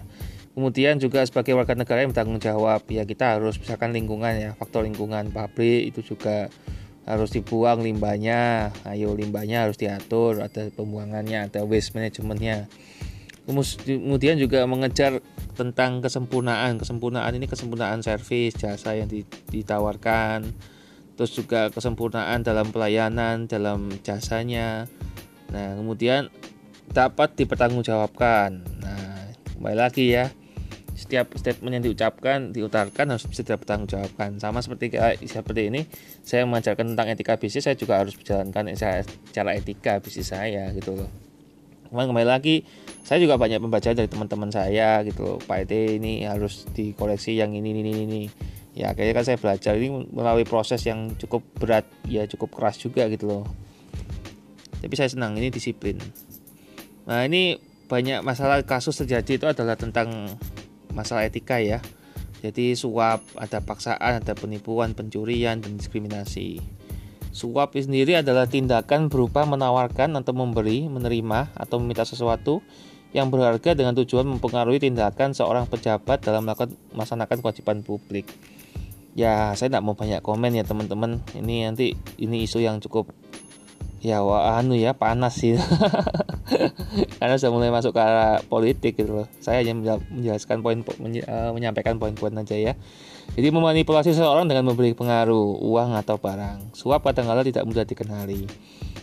[0.52, 4.84] Kemudian juga sebagai warga negara yang bertanggung jawab, ya kita harus misalkan lingkungan ya, faktor
[4.84, 6.52] lingkungan pabrik itu juga
[7.08, 8.68] harus dibuang limbahnya.
[8.84, 12.68] Ayo limbahnya harus diatur, ada pembuangannya, ada waste managementnya.
[13.48, 15.24] Kemudian juga mengejar
[15.56, 16.76] tentang kesempurnaan.
[16.76, 19.08] Kesempurnaan ini kesempurnaan servis, jasa yang
[19.50, 20.52] ditawarkan
[21.16, 24.88] terus juga kesempurnaan dalam pelayanan dalam jasanya
[25.52, 26.32] nah kemudian
[26.90, 30.32] dapat dipertanggungjawabkan nah kembali lagi ya
[30.92, 34.36] setiap statement yang diucapkan diutarkan harus bisa dipertanggungjawabkan.
[34.38, 34.92] Sama seperti
[35.24, 35.88] seperti ini
[36.20, 38.72] saya mengajarkan tentang etika bisnis saya juga harus menjalankan
[39.32, 41.10] cara etika bisnis saya gitu loh.
[41.92, 42.64] Cuman kembali lagi
[43.04, 45.38] saya juga banyak membaca dari teman-teman saya gitu loh.
[45.44, 48.22] Pak Ete ini harus dikoreksi yang ini ini ini.
[48.72, 53.04] Ya akhirnya kan saya belajar ini melalui proses yang cukup berat ya cukup keras juga
[53.12, 53.44] gitu loh.
[54.80, 56.00] Tapi saya senang ini disiplin.
[57.04, 57.60] Nah ini
[57.92, 60.32] banyak masalah kasus terjadi itu adalah tentang
[60.92, 61.80] masalah etika ya.
[62.42, 66.58] Jadi suap ada paksaan ada penipuan pencurian dan diskriminasi.
[67.32, 72.60] Suap sendiri adalah tindakan berupa menawarkan atau memberi menerima atau meminta sesuatu
[73.16, 76.44] yang berharga dengan tujuan mempengaruhi tindakan seorang pejabat dalam
[76.92, 78.28] melaksanakan kewajiban publik.
[79.12, 81.20] Ya saya tidak mau banyak komen ya teman-teman.
[81.36, 83.12] Ini nanti ini isu yang cukup
[84.02, 85.54] ya wah, anu ya panas sih.
[87.22, 89.26] Karena sudah mulai masuk ke arah politik gitu loh.
[89.38, 92.74] Saya hanya menjelaskan poin eh, menyampaikan poin-poin aja ya.
[93.32, 98.44] Jadi memanipulasi seseorang dengan memberi pengaruh uang atau barang suap kadang-kala tidak mudah dikenali.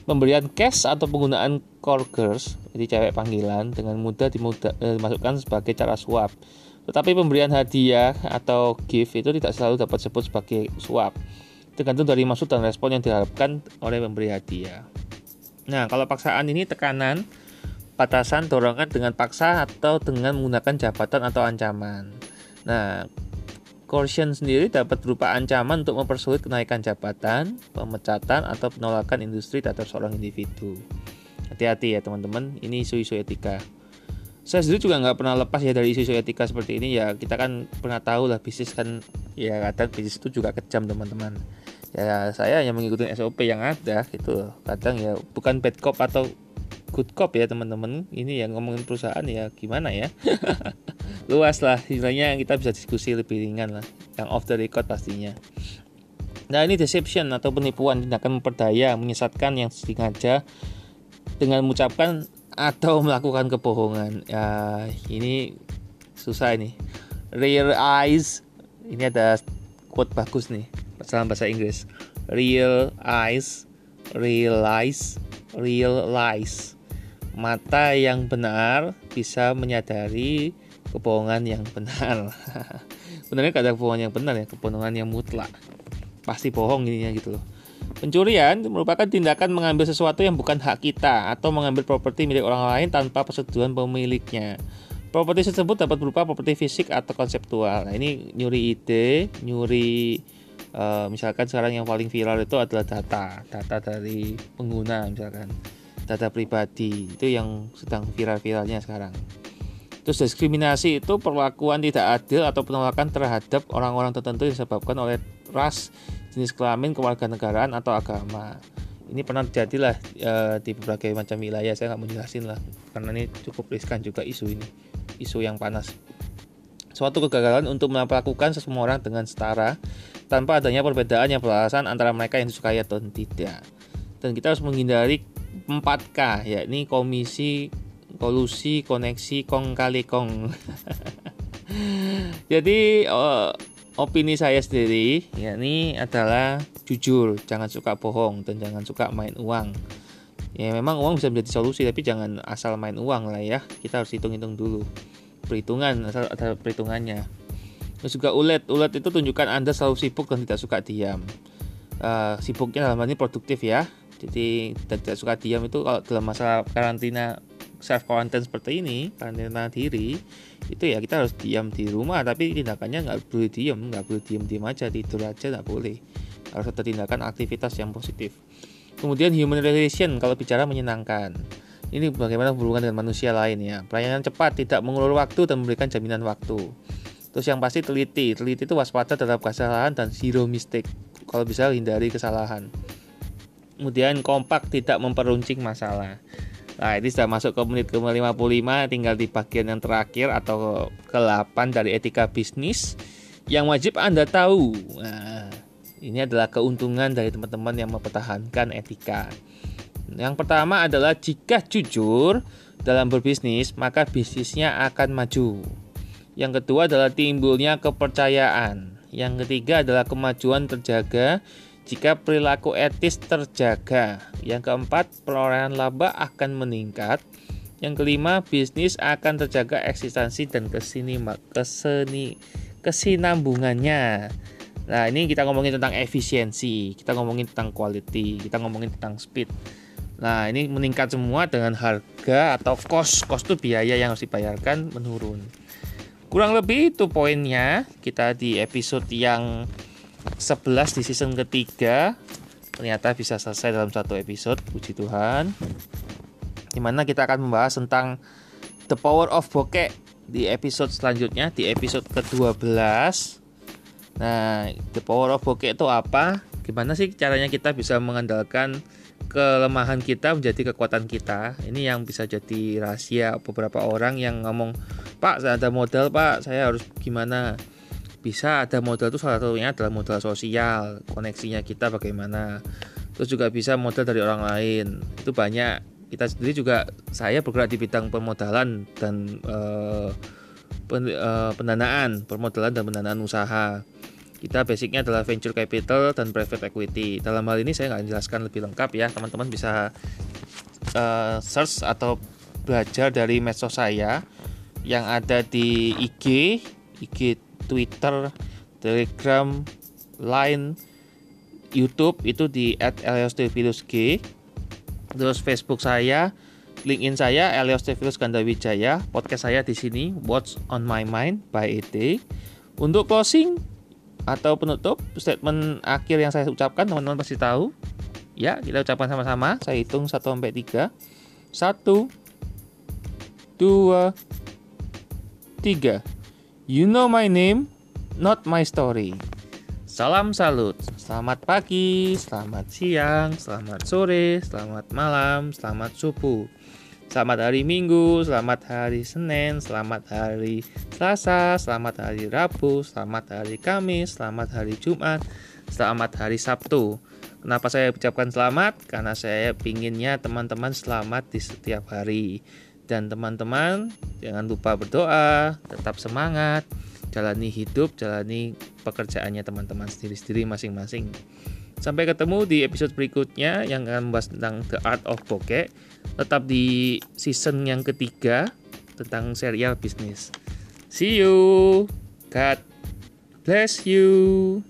[0.04, 6.30] Pemberian cash atau penggunaan courgers jadi cewek panggilan dengan mudah eh, dimasukkan sebagai cara suap.
[6.90, 11.16] Tetapi pemberian hadiah atau gift itu tidak selalu dapat disebut sebagai suap.
[11.80, 14.84] Tergantung dari maksud dan respon yang diharapkan oleh pemberi hadiah.
[15.72, 17.24] Nah, kalau paksaan ini tekanan,
[17.96, 22.12] batasan, dorongan dengan paksa atau dengan menggunakan jabatan atau ancaman.
[22.68, 23.08] Nah,
[23.88, 30.12] coercion sendiri dapat berupa ancaman untuk mempersulit kenaikan jabatan, pemecatan, atau penolakan industri terhadap seorang
[30.20, 30.76] individu.
[31.48, 33.64] Hati-hati ya teman-teman, ini isu-isu etika
[34.50, 36.98] saya sendiri juga nggak pernah lepas ya dari isu-isu etika seperti ini.
[36.98, 39.06] Ya kita kan pernah tahu lah bisnis kan
[39.38, 41.38] ya kadang bisnis itu juga kejam teman-teman.
[41.94, 44.50] Ya saya yang mengikuti SOP yang ada gitu.
[44.66, 46.26] Kadang ya bukan bad cop atau
[46.90, 48.10] good cop ya teman-teman.
[48.10, 50.10] Ini yang ngomongin perusahaan ya gimana ya?
[51.30, 53.86] Luas lah istilahnya kita bisa diskusi lebih ringan lah.
[54.18, 55.38] Yang off the record pastinya.
[56.50, 60.42] Nah ini deception atau penipuan tindakan memperdaya menyesatkan yang sengaja
[61.38, 62.26] dengan mengucapkan
[62.60, 64.28] atau melakukan kebohongan.
[64.28, 65.56] Ya ini
[66.20, 66.76] susah ini.
[67.32, 68.44] Realize
[68.84, 69.40] ini ada
[69.88, 70.68] quote bagus nih.
[71.08, 71.88] Dalam bahasa Inggris.
[72.28, 73.64] Real eyes.
[74.12, 75.16] Realize
[75.56, 76.78] realize
[77.34, 80.52] mata yang benar bisa menyadari
[80.92, 82.36] kebohongan yang benar.
[83.32, 84.46] Benarnya gak ada kebohongan yang benar ya.
[84.50, 85.50] Kebohongan yang mutlak.
[86.28, 87.59] Pasti bohong ininya gitu loh
[87.98, 92.88] Pencurian merupakan tindakan mengambil sesuatu yang bukan hak kita atau mengambil properti milik orang lain
[92.94, 94.62] tanpa persetujuan pemiliknya.
[95.10, 97.90] Properti tersebut dapat berupa properti fisik atau konseptual.
[97.90, 100.22] Nah, ini nyuri ide, nyuri
[100.78, 105.50] uh, misalkan sekarang yang paling viral itu adalah data, data dari pengguna misalkan,
[106.06, 109.14] data pribadi itu yang sedang viral-viralnya sekarang.
[110.06, 115.18] Terus diskriminasi itu perlakuan tidak adil atau penolakan terhadap orang-orang tertentu disebabkan oleh
[115.54, 115.94] ras,
[116.34, 118.58] jenis kelamin, kewarganegaraan atau agama.
[119.10, 121.74] Ini pernah terjadi lah e, di berbagai macam wilayah.
[121.74, 122.60] Saya nggak menjelasin lah
[122.94, 124.68] karena ini cukup riskan juga isu ini,
[125.18, 125.94] isu yang panas.
[126.94, 129.80] Suatu kegagalan untuk melakukan semua orang dengan setara
[130.30, 133.66] tanpa adanya perbedaan yang beralasan antara mereka yang disukai atau tidak.
[134.20, 135.24] Dan kita harus menghindari
[135.66, 137.72] 4K yakni komisi
[138.20, 140.52] kolusi koneksi kong kali kong
[142.52, 143.54] jadi uh,
[144.00, 149.76] opini saya sendiri yakni adalah jujur, jangan suka bohong dan jangan suka main uang.
[150.56, 153.60] Ya memang uang bisa menjadi solusi tapi jangan asal main uang lah ya.
[153.84, 154.82] Kita harus hitung-hitung dulu.
[155.50, 157.26] perhitungan ada perhitungannya
[158.00, 161.20] terus juga ulet ulet itu tunjukkan anda selalu sibuk dan tidak suka diam
[162.00, 163.84] uh, sibuknya dalam hal ini produktif ya
[164.20, 167.44] jadi tidak suka diam itu kalau dalam masa karantina
[167.80, 170.20] self quarantine seperti ini karantina diri
[170.68, 172.22] itu ya kita harus diam di rumah.
[172.22, 175.98] Tapi tindakannya nggak boleh diam nggak boleh diam diam aja tidur aja nggak boleh.
[176.52, 178.36] Harus ada tindakan aktivitas yang positif.
[179.00, 181.34] Kemudian human relation kalau bicara menyenangkan.
[181.90, 183.82] Ini bagaimana hubungan dengan manusia lain ya.
[183.88, 186.70] Pelayanan cepat tidak mengulur waktu dan memberikan jaminan waktu.
[187.34, 188.38] Terus yang pasti teliti.
[188.38, 190.86] Teliti itu waspada terhadap kesalahan dan zero mistake.
[191.26, 192.70] Kalau bisa hindari kesalahan.
[193.80, 196.22] Kemudian kompak tidak memperuncing masalah
[196.80, 201.92] Nah, ini sudah masuk ke menit ke-55, tinggal di bagian yang terakhir atau ke-8 dari
[201.92, 202.96] etika bisnis
[203.52, 204.72] yang wajib Anda tahu.
[204.96, 205.52] Nah,
[206.00, 209.28] ini adalah keuntungan dari teman-teman yang mempertahankan etika.
[210.16, 212.40] Yang pertama adalah jika jujur
[212.80, 215.60] dalam berbisnis, maka bisnisnya akan maju.
[216.40, 218.96] Yang kedua adalah timbulnya kepercayaan.
[219.12, 221.44] Yang ketiga adalah kemajuan terjaga
[221.90, 224.22] jika perilaku etis terjaga.
[224.46, 227.18] Yang keempat, perolehan laba akan meningkat.
[227.82, 231.18] Yang kelima, bisnis akan terjaga eksistensi dan ke sini
[231.50, 232.38] keseni
[232.86, 234.30] kesinambungannya.
[234.86, 239.50] Nah, ini kita ngomongin tentang efisiensi, kita ngomongin tentang quality, kita ngomongin tentang speed.
[240.22, 243.26] Nah, ini meningkat semua dengan harga atau cost.
[243.26, 245.42] Cost itu biaya yang harus dibayarkan menurun.
[246.30, 249.66] Kurang lebih itu poinnya kita di episode yang
[250.38, 252.16] 11 di season ketiga.
[252.76, 255.52] Ternyata bisa selesai dalam satu episode puji Tuhan.
[256.70, 258.22] Di mana kita akan membahas tentang
[258.90, 262.62] The Power of Bokeh di episode selanjutnya di episode ke-12
[264.20, 266.44] nah The Power of Bokeh itu apa?
[266.62, 268.84] Gimana sih caranya kita bisa mengandalkan
[269.32, 271.58] kelemahan kita menjadi kekuatan kita?
[271.66, 274.76] Ini yang bisa jadi rahasia beberapa orang yang ngomong
[275.24, 276.46] Pak saya ada modal Pak.
[276.46, 277.56] Saya harus gimana
[278.20, 282.60] bisa ada modal itu salah satunya adalah modal sosial koneksinya kita bagaimana.
[283.16, 284.86] Terus juga bisa modal dari orang lain.
[285.20, 286.08] Itu banyak.
[286.10, 290.10] Kita sendiri juga saya bergerak di bidang permodalan dan uh,
[290.90, 293.84] pen, uh, pendanaan permodalan dan pendanaan usaha.
[294.40, 297.20] Kita basicnya adalah venture capital dan private equity.
[297.20, 299.12] Dalam hal ini saya nggak jelaskan lebih lengkap ya.
[299.12, 299.92] Teman-teman bisa
[300.96, 302.16] uh, search atau
[302.64, 304.24] belajar dari medsos saya
[304.88, 306.26] yang ada di IG
[307.04, 308.34] IG Twitter,
[308.82, 309.62] Telegram,
[310.18, 310.74] Line,
[311.70, 313.94] YouTube itu di @eliostevilusg.
[315.10, 316.34] Terus Facebook saya,
[316.86, 321.94] LinkedIn saya Elios Tevilus Gandawijaya, podcast saya di sini What's on My Mind by ET.
[322.80, 323.62] Untuk closing
[324.26, 327.74] atau penutup statement akhir yang saya ucapkan teman-teman pasti tahu.
[328.40, 329.60] Ya, kita ucapkan sama-sama.
[329.60, 330.88] Saya hitung 1 sampai 3.
[331.52, 332.08] 1
[333.60, 334.14] 2
[335.60, 336.19] 3
[336.70, 337.66] You know my name,
[338.22, 339.18] not my story.
[339.90, 340.78] Salam salut.
[341.02, 346.46] Selamat pagi, selamat siang, selamat sore, selamat malam, selamat subuh.
[347.10, 350.62] Selamat hari Minggu, selamat hari Senin, selamat hari
[350.94, 355.26] Selasa, selamat hari Rabu, selamat hari Kamis, selamat hari Jumat,
[355.74, 357.02] selamat hari Sabtu.
[357.42, 358.86] Kenapa saya ucapkan selamat?
[358.86, 362.46] Karena saya pinginnya teman-teman selamat di setiap hari.
[362.90, 366.66] Dan teman-teman jangan lupa berdoa, tetap semangat,
[367.14, 371.14] jalani hidup, jalani pekerjaannya teman-teman sendiri-sendiri masing-masing.
[371.78, 375.70] Sampai ketemu di episode berikutnya yang akan membahas tentang The Art of Bokeh.
[376.18, 378.50] Tetap di season yang ketiga
[378.98, 380.34] tentang serial bisnis.
[380.90, 381.86] See you.
[382.34, 382.60] God
[383.46, 384.66] bless you.